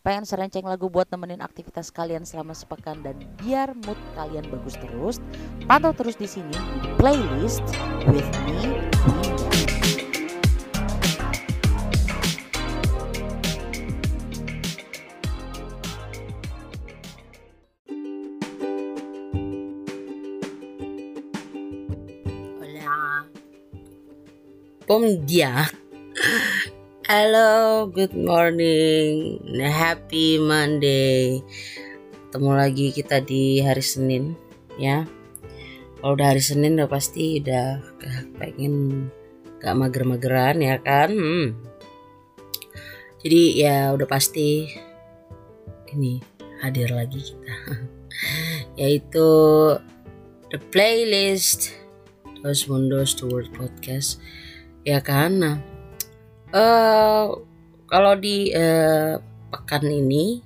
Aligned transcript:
Pengen 0.00 0.24
serenceng 0.24 0.64
lagu 0.64 0.88
buat 0.88 1.12
nemenin 1.12 1.44
aktivitas 1.44 1.92
kalian 1.92 2.24
selama 2.24 2.56
sepekan 2.56 3.04
dan 3.04 3.20
biar 3.36 3.76
mood 3.84 4.00
kalian 4.16 4.48
bagus 4.48 4.80
terus? 4.80 5.20
Pantau 5.68 5.92
terus 5.92 6.16
di 6.16 6.24
sini 6.24 6.56
playlist 6.96 7.60
with 8.08 8.24
me. 8.48 8.80
Hola. 22.56 23.28
Bom 24.88 25.04
dia. 25.28 25.79
Halo, 27.10 27.90
good 27.90 28.14
morning. 28.14 29.42
Happy 29.58 30.38
Monday. 30.38 31.42
Ketemu 32.30 32.50
lagi 32.54 32.94
kita 32.94 33.18
di 33.18 33.58
hari 33.58 33.82
Senin 33.82 34.38
ya. 34.78 35.10
Kalau 35.98 36.14
udah 36.14 36.30
hari 36.30 36.38
Senin 36.38 36.78
udah 36.78 36.86
pasti 36.86 37.42
udah 37.42 37.82
pengen 38.38 39.10
gak 39.58 39.74
mager-mageran 39.74 40.62
ya 40.62 40.78
kan. 40.78 41.10
Hmm. 41.10 41.58
Jadi 43.26 43.58
ya 43.58 43.90
udah 43.90 44.06
pasti 44.06 44.70
ini 45.90 46.22
hadir 46.62 46.94
lagi 46.94 47.26
kita. 47.26 47.54
Yaitu 48.86 49.26
the 50.54 50.62
playlist 50.70 51.74
Dos 52.38 52.70
Mundos 52.70 53.18
to 53.18 53.26
World 53.26 53.50
Podcast 53.50 54.22
ya 54.86 55.02
kan 55.02 55.42
nah 55.42 55.58
eh 56.50 57.24
kalau 57.90 58.14
di 58.14 58.54
uh, 58.54 59.18
pekan 59.50 59.82
ini 59.86 60.38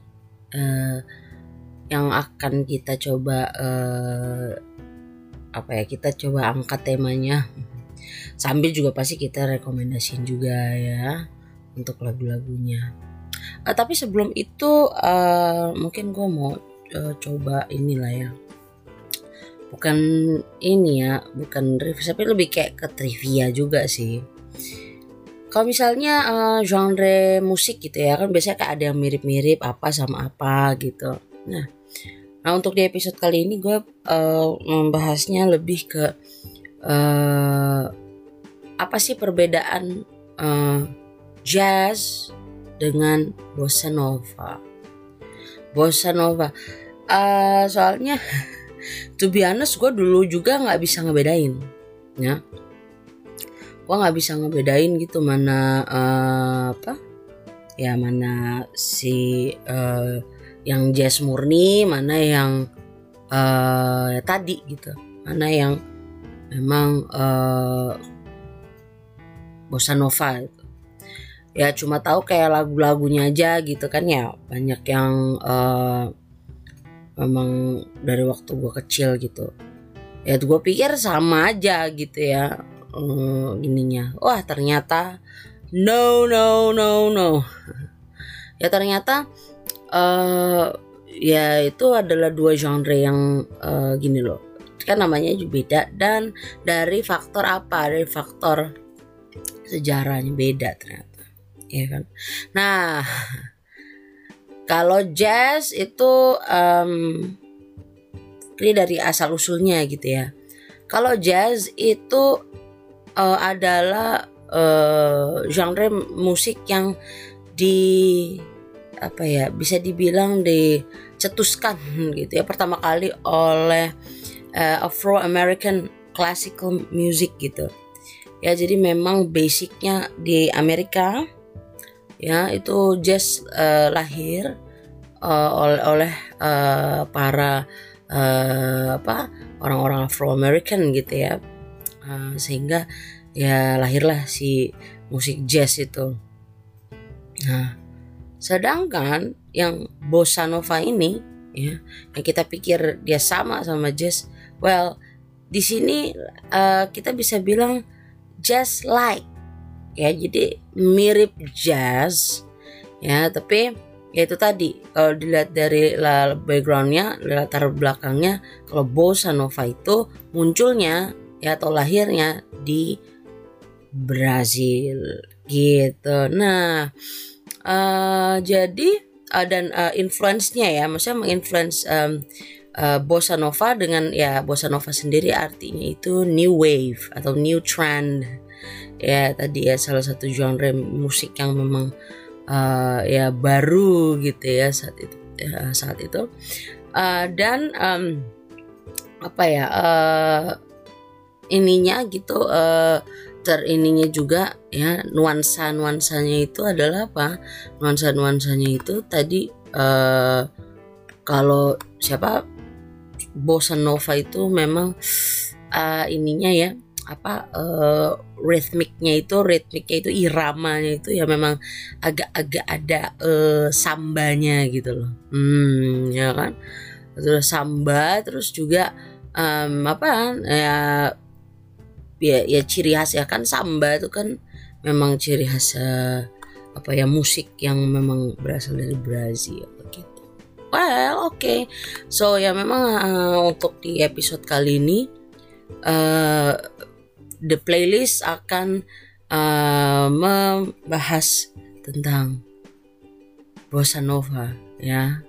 uh, 0.57 0.99
yang 1.93 2.09
akan 2.09 2.65
kita 2.65 2.97
coba 2.97 3.53
uh, 3.53 4.51
apa 5.53 5.70
ya 5.77 5.84
kita 5.84 6.17
coba 6.17 6.53
angkat 6.53 6.97
temanya. 6.97 7.45
Sambil 8.41 8.73
juga 8.73 8.91
pasti 8.97 9.20
kita 9.20 9.47
rekomendasiin 9.47 10.25
juga 10.25 10.56
ya 10.75 11.28
untuk 11.77 12.01
lagu-lagunya. 12.01 12.97
Uh, 13.65 13.77
tapi 13.77 13.93
sebelum 13.93 14.33
itu 14.33 14.89
uh, 14.89 15.77
mungkin 15.77 16.17
gue 16.17 16.28
mau 16.33 16.56
uh, 16.97 17.15
coba 17.21 17.69
inilah 17.69 18.12
ya. 18.12 18.31
Bukan 19.69 19.97
ini 20.65 21.05
ya 21.05 21.21
bukan 21.37 21.77
review 21.77 22.05
tapi 22.09 22.23
lebih 22.25 22.48
kayak 22.48 22.73
ke 22.78 22.87
trivia 22.95 23.50
juga 23.50 23.84
sih 23.91 24.34
kalau 25.55 25.70
misalnya 25.70 26.14
uh, 26.27 26.60
genre 26.66 27.38
musik 27.38 27.78
gitu 27.78 28.02
ya 28.02 28.19
kan 28.19 28.34
biasanya 28.34 28.58
kayak 28.58 28.72
ada 28.74 28.84
yang 28.91 28.98
mirip-mirip 28.98 29.62
apa 29.62 29.94
sama 29.94 30.27
apa 30.27 30.74
gitu. 30.83 31.14
Nah 31.47 31.70
nah 32.42 32.58
untuk 32.58 32.74
di 32.74 32.83
episode 32.83 33.14
kali 33.14 33.47
ini 33.47 33.62
gue 33.62 33.78
uh, 34.10 34.48
membahasnya 34.58 35.47
lebih 35.47 35.86
ke 35.86 36.10
uh, 36.82 37.86
apa 38.75 38.97
sih 38.98 39.14
perbedaan 39.14 40.02
uh, 40.42 40.91
jazz 41.47 42.34
dengan 42.82 43.30
bossa 43.55 43.94
nova? 43.94 44.58
Bossa 45.70 46.10
nova. 46.10 46.50
Uh, 47.06 47.70
soalnya 47.70 48.19
to 49.22 49.30
be 49.30 49.47
honest 49.47 49.78
gue 49.78 49.94
dulu 49.94 50.27
juga 50.27 50.58
nggak 50.58 50.82
bisa 50.82 51.06
ngebedain 51.06 51.62
ya 52.19 52.42
gue 53.85 53.95
nggak 53.95 54.17
bisa 54.17 54.33
ngebedain 54.41 54.97
gitu 54.97 55.21
mana 55.21 55.85
uh, 55.85 56.65
apa 56.73 56.97
ya 57.77 57.99
mana 58.01 58.65
si 58.73 59.51
uh, 59.69 60.25
yang 60.65 60.97
jazz 60.97 61.21
murni 61.21 61.85
mana 61.85 62.17
yang 62.17 62.51
uh, 63.29 64.09
ya 64.12 64.23
tadi 64.25 64.61
gitu. 64.65 64.93
Mana 65.25 65.49
yang 65.49 65.81
memang 66.53 67.09
uh, 67.09 67.93
bossa 69.69 69.97
nova 69.97 70.44
gitu. 70.44 70.62
ya 71.55 71.71
cuma 71.71 72.03
tahu 72.03 72.27
kayak 72.27 72.50
lagu-lagunya 72.50 73.31
aja 73.31 73.61
gitu 73.62 73.87
kan 73.93 74.05
ya. 74.09 74.34
Banyak 74.49 74.83
yang 74.89 75.39
uh, 75.41 76.11
memang 77.21 77.83
dari 78.03 78.25
waktu 78.27 78.50
gue 78.55 78.73
kecil 78.84 79.11
gitu. 79.21 79.53
Ya 80.25 80.41
gue 80.41 80.61
pikir 80.61 80.97
sama 80.97 81.53
aja 81.53 81.84
gitu 81.93 82.17
ya 82.17 82.65
um, 82.94 83.59
gininya 83.59 84.15
wah 84.22 84.41
ternyata 84.47 85.19
no 85.75 86.31
no 86.31 86.71
no 86.71 87.10
no. 87.10 87.43
Ya 88.62 88.71
ternyata 88.71 89.27
uh, 89.91 90.71
ya 91.10 91.59
itu 91.66 91.87
adalah 91.91 92.31
dua 92.31 92.55
genre 92.55 92.94
yang 92.94 93.43
uh, 93.59 93.99
gini 93.99 94.22
loh. 94.22 94.55
Kan 94.84 95.03
namanya 95.03 95.34
juga 95.34 95.50
beda 95.59 95.81
dan 95.97 96.31
dari 96.62 97.03
faktor 97.03 97.43
apa? 97.43 97.91
Dari 97.91 98.06
faktor 98.06 98.71
sejarahnya 99.66 100.31
beda 100.31 100.71
ternyata. 100.78 101.22
Ya 101.66 101.84
kan? 101.91 102.03
Nah 102.55 103.03
kalau 104.71 105.03
jazz 105.11 105.75
itu 105.75 106.38
um, 106.38 106.93
ini 108.62 108.72
dari 108.72 108.97
asal 109.03 109.34
usulnya 109.34 109.82
gitu 109.91 110.06
ya. 110.06 110.31
Kalau 110.87 111.19
jazz 111.19 111.66
itu 111.75 112.53
uh, 113.16 113.38
adalah 113.38 114.26
uh, 114.50 115.47
genre 115.50 115.91
musik 116.14 116.62
yang 116.70 116.94
di 117.54 118.34
apa 118.98 119.26
ya 119.26 119.50
bisa 119.50 119.78
dibilang 119.82 120.42
dicetuskan 120.47 121.76
gitu 122.14 122.32
ya. 122.41 122.44
Pertama 122.47 122.78
kali 122.78 123.10
oleh 123.26 123.91
uh, 124.54 124.86
Afro 124.86 125.19
American 125.19 125.91
classical 126.14 126.86
music 126.94 127.34
gitu. 127.42 127.70
Ya 128.42 128.52
jadi 128.54 128.76
memang 128.76 129.32
basicnya 129.32 130.12
di 130.20 130.52
Amerika. 130.52 131.25
Ya 132.19 132.48
itu 132.48 132.96
jazz 133.04 133.42
uh, 133.52 133.92
lahir 133.92 134.56
uh, 135.20 135.50
oleh 135.52 135.81
oleh 135.84 136.12
uh, 136.41 137.02
para 137.10 137.66
uh, 138.08 138.96
apa 138.96 139.28
orang-orang 139.60 140.08
Afro 140.08 140.32
American 140.32 140.94
gitu 140.94 141.20
ya 141.20 141.36
uh, 142.04 142.32
sehingga 142.37 142.87
ya 143.34 143.81
lahirlah 143.81 144.28
si 144.31 144.70
musik 145.10 145.42
jazz 145.44 145.81
itu. 145.81 146.15
Nah 147.44 147.76
sedangkan 148.38 149.32
yang 149.56 149.88
bossa 150.04 150.44
nova 150.44 150.78
ini 150.84 151.19
ya 151.56 151.81
yang 152.12 152.25
kita 152.25 152.44
pikir 152.44 153.00
dia 153.00 153.16
sama 153.16 153.64
sama 153.64 153.88
jazz 153.88 154.28
well 154.60 155.00
di 155.48 155.64
sini 155.64 156.12
uh, 156.53 156.91
kita 156.93 157.16
bisa 157.16 157.41
bilang 157.41 157.82
jazz 158.38 158.84
like. 158.84 159.25
Ya 159.94 160.10
jadi 160.10 160.59
mirip 160.75 161.38
jazz 161.54 162.43
ya 162.98 163.31
tapi 163.31 163.70
ya 164.14 164.22
itu 164.26 164.34
tadi 164.38 164.78
kalau 164.94 165.14
dilihat 165.14 165.54
dari 165.54 165.94
backgroundnya 166.47 167.19
latar 167.22 167.70
belakangnya 167.70 168.43
kalau 168.66 168.82
bossa 168.87 169.31
nova 169.34 169.66
itu 169.66 170.06
munculnya 170.31 171.14
ya 171.44 171.60
atau 171.60 171.69
lahirnya 171.69 172.41
di 172.65 172.97
Brazil 173.93 175.28
gitu. 175.44 176.32
Nah 176.32 176.88
uh, 177.69 178.37
jadi 178.41 178.91
uh, 179.37 179.44
dan 179.44 179.69
uh, 179.77 179.93
influence-nya 179.93 180.72
ya 180.72 180.88
maksudnya 180.88 181.21
menginfluence 181.21 181.84
um, 181.84 182.25
uh, 182.81 182.97
bossa 182.97 183.37
nova 183.37 183.77
dengan 183.77 184.09
ya 184.16 184.41
bossa 184.41 184.72
nova 184.72 184.88
sendiri 184.88 185.37
artinya 185.37 185.84
itu 185.84 186.25
new 186.25 186.56
wave 186.56 187.12
atau 187.12 187.37
new 187.37 187.61
trend. 187.61 188.25
Ya 188.97 189.37
tadi 189.37 189.69
ya 189.69 189.76
salah 189.76 190.00
satu 190.00 190.25
genre 190.32 190.72
musik 190.72 191.37
yang 191.37 191.53
memang 191.53 191.93
uh, 192.49 193.05
ya 193.05 193.28
baru 193.28 194.16
gitu 194.16 194.49
ya 194.49 194.72
saat 194.72 194.97
itu 194.97 195.16
ya, 195.37 195.76
saat 195.76 196.00
itu. 196.00 196.32
Uh, 196.94 197.26
dan 197.35 197.75
um, 197.75 198.23
apa 199.19 199.44
ya 199.49 199.64
uh, 199.67 200.46
ininya 201.55 202.03
gitu 202.11 202.51
uh, 202.51 202.99
terininya 203.45 204.09
juga 204.09 204.56
ya 204.73 205.05
nuansa 205.12 205.71
nuansanya 205.71 206.49
itu 206.49 206.65
adalah 206.65 207.06
apa? 207.06 207.39
Nuansa 207.79 208.11
nuansanya 208.17 208.69
itu 208.73 209.05
tadi 209.05 209.53
uh, 209.77 210.49
kalau 211.23 211.77
siapa 212.01 212.43
bossa 213.37 213.77
nova 213.77 214.17
itu 214.17 214.49
memang 214.49 214.97
uh, 215.71 216.05
ininya 216.09 216.51
ya 216.51 216.73
apa 217.05 217.53
uh, 217.53 218.17
ritmiknya 218.41 219.21
itu 219.21 219.45
ritmiknya 219.45 219.97
itu 220.01 220.11
iramanya 220.25 221.05
itu 221.05 221.12
ya 221.12 221.29
memang 221.29 221.61
agak-agak 222.01 222.65
ada 222.65 223.12
uh, 223.21 223.69
sambanya 223.69 224.65
gitu 224.73 225.05
loh. 225.05 225.11
Hmm 225.29 226.09
ya 226.17 226.33
kan? 226.33 226.56
Terus 227.15 227.45
samba 227.45 228.25
terus 228.25 228.51
juga 228.56 228.97
um, 229.37 229.85
apa 229.85 230.33
ya 230.49 230.79
ya 232.22 232.43
ya 232.46 232.62
ciri 232.62 232.94
khas 232.94 233.19
ya 233.19 233.25
kan 233.26 233.43
samba 233.43 233.99
itu 233.99 234.08
kan 234.11 234.38
memang 234.84 235.16
ciri 235.19 235.49
khas 235.49 235.75
uh, 235.78 236.26
apa 236.75 236.90
ya 236.93 237.06
musik 237.06 237.55
yang 237.62 237.78
memang 237.87 238.34
berasal 238.38 238.75
dari 238.75 238.99
Brazil 238.99 239.66
gitu. 239.94 240.22
Well, 240.75 241.31
oke. 241.31 241.38
Okay. 241.38 241.61
So 242.11 242.34
ya 242.34 242.50
memang 242.50 242.82
uh, 242.99 243.38
untuk 243.46 243.78
di 243.78 244.02
episode 244.02 244.43
kali 244.43 244.82
ini 244.82 245.06
uh, 245.87 246.58
the 247.38 247.55
playlist 247.62 248.26
akan 248.26 248.82
uh, 249.31 250.10
membahas 250.10 251.55
tentang 251.87 252.43
bossa 253.70 254.02
nova 254.02 254.50
ya. 254.82 255.22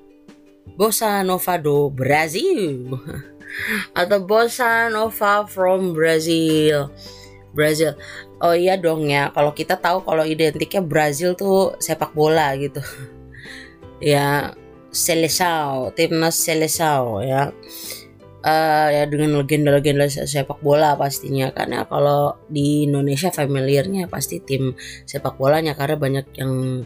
Bossa 0.76 1.22
nova 1.22 1.62
do 1.62 1.94
Brasil 1.94 2.90
atau 3.96 4.20
bossa 4.24 4.88
nova 4.92 5.48
from 5.48 5.96
Brazil. 5.96 6.92
Brazil. 7.56 7.96
Oh 8.44 8.52
iya 8.52 8.76
dong 8.76 9.08
ya, 9.08 9.32
kalau 9.32 9.56
kita 9.56 9.80
tahu 9.80 10.04
kalau 10.04 10.28
identiknya 10.28 10.84
Brazil 10.84 11.34
tuh 11.40 11.80
sepak 11.80 12.12
bola 12.12 12.52
gitu. 12.60 12.84
ya, 14.04 14.52
Seleção, 14.92 15.96
timnas 15.96 16.36
Seleção 16.36 17.24
ya. 17.24 17.56
Uh, 18.46 18.94
ya 18.94 19.10
dengan 19.10 19.42
legenda-legenda 19.42 20.06
sepak 20.06 20.62
bola 20.62 20.94
pastinya 20.94 21.50
karena 21.50 21.82
kalau 21.90 22.38
di 22.46 22.86
Indonesia 22.86 23.34
familiarnya 23.34 24.06
pasti 24.06 24.38
tim 24.38 24.78
sepak 25.10 25.42
bolanya 25.42 25.74
karena 25.74 25.98
banyak 25.98 26.26
yang 26.38 26.86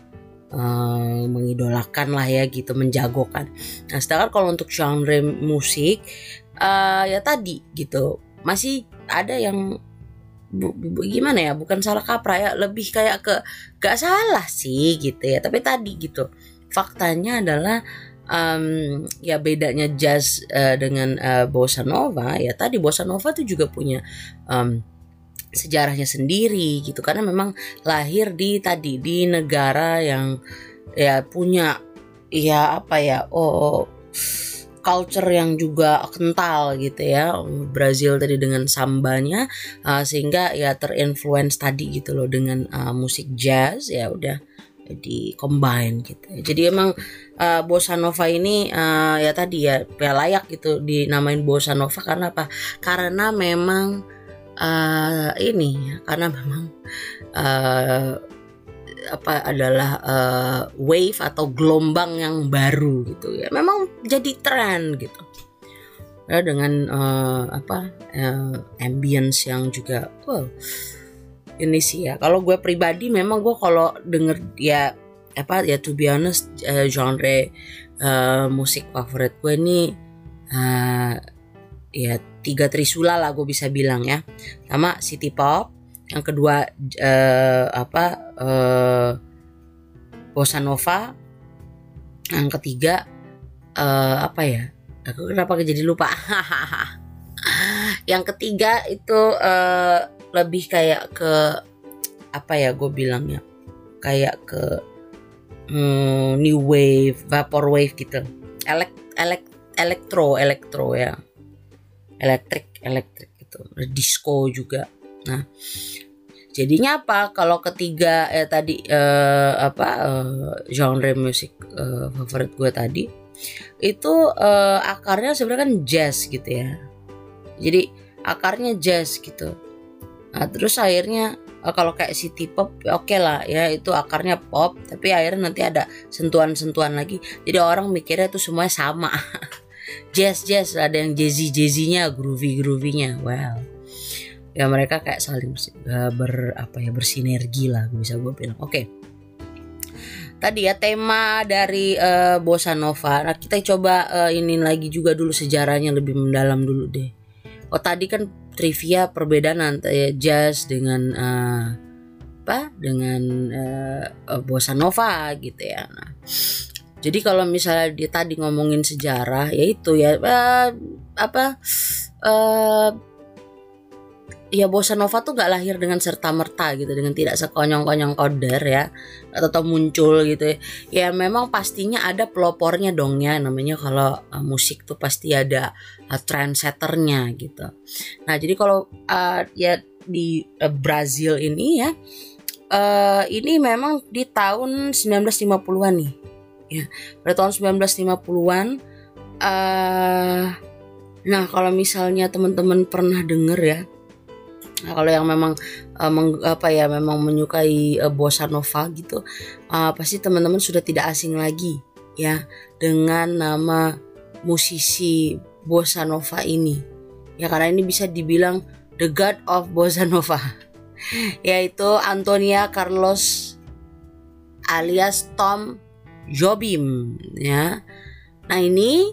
uh, 0.54 1.24
mengidolakan 1.30 2.16
lah 2.16 2.27
ya 2.31 2.48
gitu 2.50 2.74
menjagokan. 2.74 3.50
Nah 3.89 4.00
sedangkan 4.00 4.30
kalau 4.33 4.48
untuk 4.54 4.69
genre 4.69 5.21
musik 5.21 6.01
uh, 6.60 7.04
ya 7.08 7.20
tadi 7.24 7.64
gitu. 7.74 8.20
Masih 8.44 8.86
ada 9.10 9.36
yang 9.36 9.80
bu, 10.52 10.76
bu, 10.76 11.02
gimana 11.08 11.40
ya? 11.40 11.52
Bukan 11.56 11.80
salah 11.80 12.04
kaprah 12.04 12.38
ya 12.38 12.50
lebih 12.54 12.92
kayak 12.92 13.24
ke 13.24 13.36
gak 13.80 13.98
salah 13.98 14.46
sih 14.46 15.00
gitu 15.00 15.24
ya. 15.24 15.40
Tapi 15.40 15.64
tadi 15.64 15.96
gitu. 15.98 16.30
Faktanya 16.70 17.42
adalah 17.42 17.82
um, 18.30 19.04
ya 19.24 19.42
bedanya 19.42 19.90
jazz 19.96 20.46
uh, 20.54 20.78
dengan 20.78 21.18
uh, 21.18 21.46
bossa 21.50 21.82
nova 21.82 22.38
ya 22.38 22.54
tadi 22.54 22.78
bossa 22.78 23.02
nova 23.02 23.34
tuh 23.34 23.42
juga 23.42 23.66
punya 23.66 24.06
um, 24.46 24.84
sejarahnya 25.50 26.06
sendiri 26.06 26.86
gitu. 26.86 27.02
Karena 27.02 27.26
memang 27.26 27.58
lahir 27.88 28.38
di 28.38 28.62
tadi 28.62 29.02
di 29.02 29.26
negara 29.26 29.98
yang 30.04 30.38
ya 30.94 31.26
punya 31.26 31.82
ya 32.30 32.78
apa 32.78 33.02
ya 33.02 33.26
oh 33.34 33.90
culture 34.80 35.28
yang 35.28 35.60
juga 35.60 36.04
kental 36.10 36.80
gitu 36.80 37.04
ya 37.04 37.36
Brazil 37.70 38.18
tadi 38.18 38.40
dengan 38.40 38.66
sambanya 38.66 39.46
uh, 39.84 40.04
sehingga 40.04 40.56
ya 40.56 40.76
terinfluence 40.76 41.60
tadi 41.60 42.00
gitu 42.00 42.16
loh 42.16 42.28
dengan 42.28 42.68
uh, 42.72 42.96
musik 42.96 43.31
jazz 43.36 43.92
ya 43.92 44.10
udah 44.10 44.40
di 44.90 45.38
combine 45.38 46.02
gitu. 46.02 46.42
Jadi 46.42 46.62
emang 46.74 46.90
uh, 47.38 47.62
bossa 47.62 47.94
nova 47.94 48.26
ini 48.26 48.74
uh, 48.74 49.22
ya 49.22 49.31
tadi 49.38 49.70
ya, 49.70 49.86
ya 49.86 50.12
layak 50.18 50.50
gitu 50.50 50.81
dinamain 50.81 51.46
bossa 51.46 51.78
nova. 51.78 52.02
Karena 52.02 52.34
apa? 52.34 52.50
Karena 52.81 53.30
memang 53.30 54.02
uh, 54.58 55.31
ini 55.38 56.02
karena 56.04 56.28
memang 56.34 56.64
uh, 57.38 58.18
apa 59.07 59.48
adalah 59.48 59.90
uh, 60.04 60.62
wave 60.75 61.19
atau 61.24 61.48
gelombang 61.48 62.19
yang 62.19 62.36
baru 62.51 63.07
gitu 63.07 63.40
ya. 63.40 63.48
Memang 63.50 64.04
jadi 64.04 64.31
tren 64.44 65.00
gitu. 65.00 65.22
Ya 66.30 66.46
dengan 66.46 66.86
uh, 66.92 67.44
apa 67.50 67.90
uh, 68.13 68.54
ambience 68.78 69.50
yang 69.50 69.74
juga 69.74 70.13
wow 70.30 70.46
ini 71.60 71.80
sih 71.81 72.06
ya. 72.06 72.22
Kalau 72.22 72.44
gue 72.46 72.60
pribadi 72.62 73.10
memang 73.10 73.42
gue 73.42 73.56
kalau 73.57 73.96
denger 74.06 74.38
ya 74.56 74.94
apa 75.34 75.63
ya 75.66 75.80
to 75.80 75.95
be 75.98 76.06
honest 76.06 76.52
uh, 76.68 76.86
genre 76.86 77.50
uh, 78.04 78.45
musik 78.52 78.86
favorit 78.94 79.34
gue 79.42 79.54
ini 79.57 79.81
uh, 80.54 81.16
ya 81.90 82.22
tiga 82.45 82.69
trisula 82.69 83.18
lah 83.18 83.34
gue 83.34 83.50
bisa 83.50 83.68
bilang 83.74 84.06
ya. 84.06 84.22
Sama 84.69 85.02
city 85.02 85.34
pop 85.34 85.79
yang 86.10 86.26
kedua 86.26 86.66
uh, 86.98 87.66
apa 87.70 88.06
uh, 88.38 89.12
bossa 90.34 90.58
nova. 90.58 91.14
Yang 92.30 92.62
ketiga 92.62 93.06
uh, 93.78 94.26
apa 94.26 94.42
ya? 94.46 94.64
Aku 95.06 95.30
kenapa 95.30 95.58
jadi 95.62 95.82
lupa? 95.82 96.10
Yang 98.12 98.36
ketiga 98.36 98.86
itu 98.86 99.18
uh, 99.38 100.10
lebih 100.34 100.70
kayak 100.70 101.10
ke 101.14 101.34
apa 102.30 102.54
ya 102.54 102.70
gue 102.78 102.90
bilangnya? 102.94 103.42
Kayak 104.02 104.38
ke 104.46 104.64
hmm, 105.74 106.38
new 106.38 106.62
wave 106.62 107.18
vapor 107.26 107.74
wave 107.74 107.98
gitu. 107.98 108.22
Elek 108.70 108.94
elek 109.18 109.46
elektro 109.78 110.38
elektro 110.38 110.94
ya. 110.94 111.18
Elektrik 112.22 112.78
elektrik 112.86 113.34
gitu. 113.42 113.66
Disco 113.90 114.46
juga 114.54 114.86
Nah, 115.30 115.46
jadinya 116.50 117.00
apa? 117.00 117.30
Kalau 117.30 117.62
ketiga 117.62 118.26
eh 118.34 118.50
tadi 118.50 118.81
eh, 118.81 119.54
apa 119.54 119.88
eh, 120.10 120.56
genre 120.74 121.12
musik 121.14 121.54
eh, 121.78 122.10
favorit 122.10 122.52
gue 122.58 122.70
tadi 122.74 123.04
itu 123.80 124.14
eh, 124.36 124.80
akarnya 124.81 125.38
sebenarnya 125.38 125.64
kan 125.70 125.74
jazz 125.86 126.26
gitu 126.26 126.50
ya. 126.50 126.76
Jadi 127.62 127.81
akarnya 128.26 128.76
jazz 128.81 129.22
gitu. 129.22 129.54
Nah, 130.30 130.46
terus 130.50 130.78
akhirnya 130.81 131.38
eh, 131.64 131.74
kalau 131.74 131.94
kayak 131.94 132.18
city 132.18 132.50
pop 132.50 132.76
ya 132.84 132.98
oke 132.98 133.08
okay 133.08 133.20
lah 133.22 133.46
ya 133.46 133.70
itu 133.72 133.94
akarnya 133.94 134.42
pop 134.42 134.78
tapi 134.90 135.14
akhirnya 135.14 135.50
nanti 135.50 135.62
ada 135.66 135.90
sentuhan-sentuhan 136.14 136.94
lagi 136.94 137.18
jadi 137.44 137.66
orang 137.66 137.90
mikirnya 137.90 138.30
itu 138.30 138.40
semuanya 138.40 138.72
sama 138.72 139.10
jazz 140.16 140.46
jazz 140.46 140.78
ada 140.78 141.02
yang 141.02 141.18
jazzy 141.18 141.50
jazzynya 141.50 142.14
groovy 142.14 142.62
groovynya 142.62 143.18
wow 143.26 143.79
ya 144.60 144.68
mereka 144.68 145.00
kayak 145.00 145.24
saling 145.24 145.56
uh, 145.88 146.12
ber 146.12 146.52
apa 146.60 146.84
ya 146.84 146.92
bersinergi 146.92 147.72
lah 147.72 147.88
bisa 147.88 148.20
gue 148.20 148.36
bilang. 148.36 148.60
Oke. 148.60 148.68
Okay. 148.68 148.86
tadi 150.40 150.68
ya 150.68 150.76
tema 150.76 151.44
dari 151.48 151.96
uh, 151.96 152.44
bossa 152.44 152.76
nova. 152.76 153.24
Nah 153.24 153.36
kita 153.40 153.60
coba 153.64 154.08
uh, 154.08 154.32
ini 154.32 154.60
lagi 154.60 154.92
juga 154.92 155.16
dulu 155.16 155.32
sejarahnya 155.32 155.96
lebih 155.96 156.16
mendalam 156.16 156.64
dulu 156.68 156.92
deh. 156.92 157.08
Oh 157.72 157.80
tadi 157.80 158.12
kan 158.12 158.28
trivia 158.56 159.12
perbedaan 159.12 159.64
antara 159.64 160.12
jazz 160.16 160.68
dengan 160.68 161.02
uh, 161.16 161.66
apa? 162.44 162.72
Dengan 162.76 163.22
uh, 163.52 164.40
bossa 164.44 164.76
nova 164.76 165.32
gitu 165.40 165.64
ya. 165.64 165.88
Nah 165.88 166.12
jadi 167.00 167.20
kalau 167.24 167.48
misalnya 167.48 167.96
dia 167.96 168.12
tadi 168.12 168.36
ngomongin 168.36 168.84
sejarah 168.84 169.56
yaitu 169.56 169.95
ya 169.95 170.19
uh, 170.19 170.72
apa 171.16 171.60
uh, 172.24 172.92
ya 174.50 174.66
bossa 174.66 174.98
nova 174.98 175.22
tuh 175.22 175.38
gak 175.38 175.50
lahir 175.50 175.78
dengan 175.78 176.02
serta 176.02 176.34
merta 176.34 176.74
gitu 176.74 176.90
dengan 176.98 177.14
tidak 177.14 177.38
sekonyong-konyong 177.38 178.18
koder 178.18 178.62
ya 178.66 178.84
atau 179.30 179.62
muncul 179.62 180.26
gitu 180.26 180.42
ya. 180.42 180.58
ya 180.90 181.08
memang 181.14 181.54
pastinya 181.54 182.02
ada 182.06 182.26
pelopornya 182.26 182.90
dong 182.90 183.22
ya 183.22 183.38
namanya 183.38 183.78
kalau 183.78 184.18
uh, 184.18 184.44
musik 184.44 184.90
tuh 184.90 184.98
pasti 184.98 185.38
ada 185.38 185.78
uh, 186.10 186.18
trendsetternya 186.20 187.30
gitu 187.38 187.70
nah 188.26 188.36
jadi 188.42 188.54
kalau 188.58 188.90
uh, 189.06 189.46
ya 189.54 189.78
di 190.10 190.42
uh, 190.58 190.74
Brazil 190.74 191.38
ini 191.38 191.86
ya 191.86 191.94
uh, 192.74 193.24
ini 193.30 193.62
memang 193.62 194.02
di 194.10 194.26
tahun 194.26 194.98
1950-an 194.98 195.94
nih 195.94 196.12
ya 196.74 196.86
pada 197.22 197.46
tahun 197.46 197.78
1950-an 197.78 198.68
uh, 199.46 200.46
nah 201.20 201.44
kalau 201.46 201.70
misalnya 201.70 202.34
teman-teman 202.34 202.90
pernah 202.90 203.22
denger 203.22 203.62
ya 203.62 203.80
Nah, 204.86 204.95
kalau 204.95 205.12
yang 205.12 205.28
memang 205.28 205.54
uh, 206.00 206.12
meng, 206.12 206.40
apa 206.45 206.71
ya 206.71 206.88
memang 206.88 207.19
menyukai 207.19 208.00
uh, 208.00 208.12
bossa 208.12 208.48
nova 208.48 208.88
gitu, 208.95 209.24
uh, 209.71 209.92
pasti 209.92 210.24
teman-teman 210.24 210.62
sudah 210.62 210.80
tidak 210.80 211.12
asing 211.12 211.36
lagi 211.36 211.80
ya 212.16 212.48
dengan 212.80 213.36
nama 213.36 213.95
musisi 214.48 215.36
bossa 215.68 216.07
nova 216.07 216.44
ini. 216.48 216.80
Ya 217.40 217.48
karena 217.52 217.71
ini 217.71 217.83
bisa 217.83 218.07
dibilang 218.07 218.64
the 219.00 219.12
god 219.12 219.40
of 219.48 219.71
bossa 219.76 220.07
nova, 220.07 220.40
yaitu 221.48 221.88
Antonia 222.04 222.71
Carlos 222.71 223.56
alias 224.71 225.28
Tom 225.36 225.80
Jobim 226.31 227.16
ya. 227.36 227.83
Nah 228.48 228.59
ini 228.59 229.12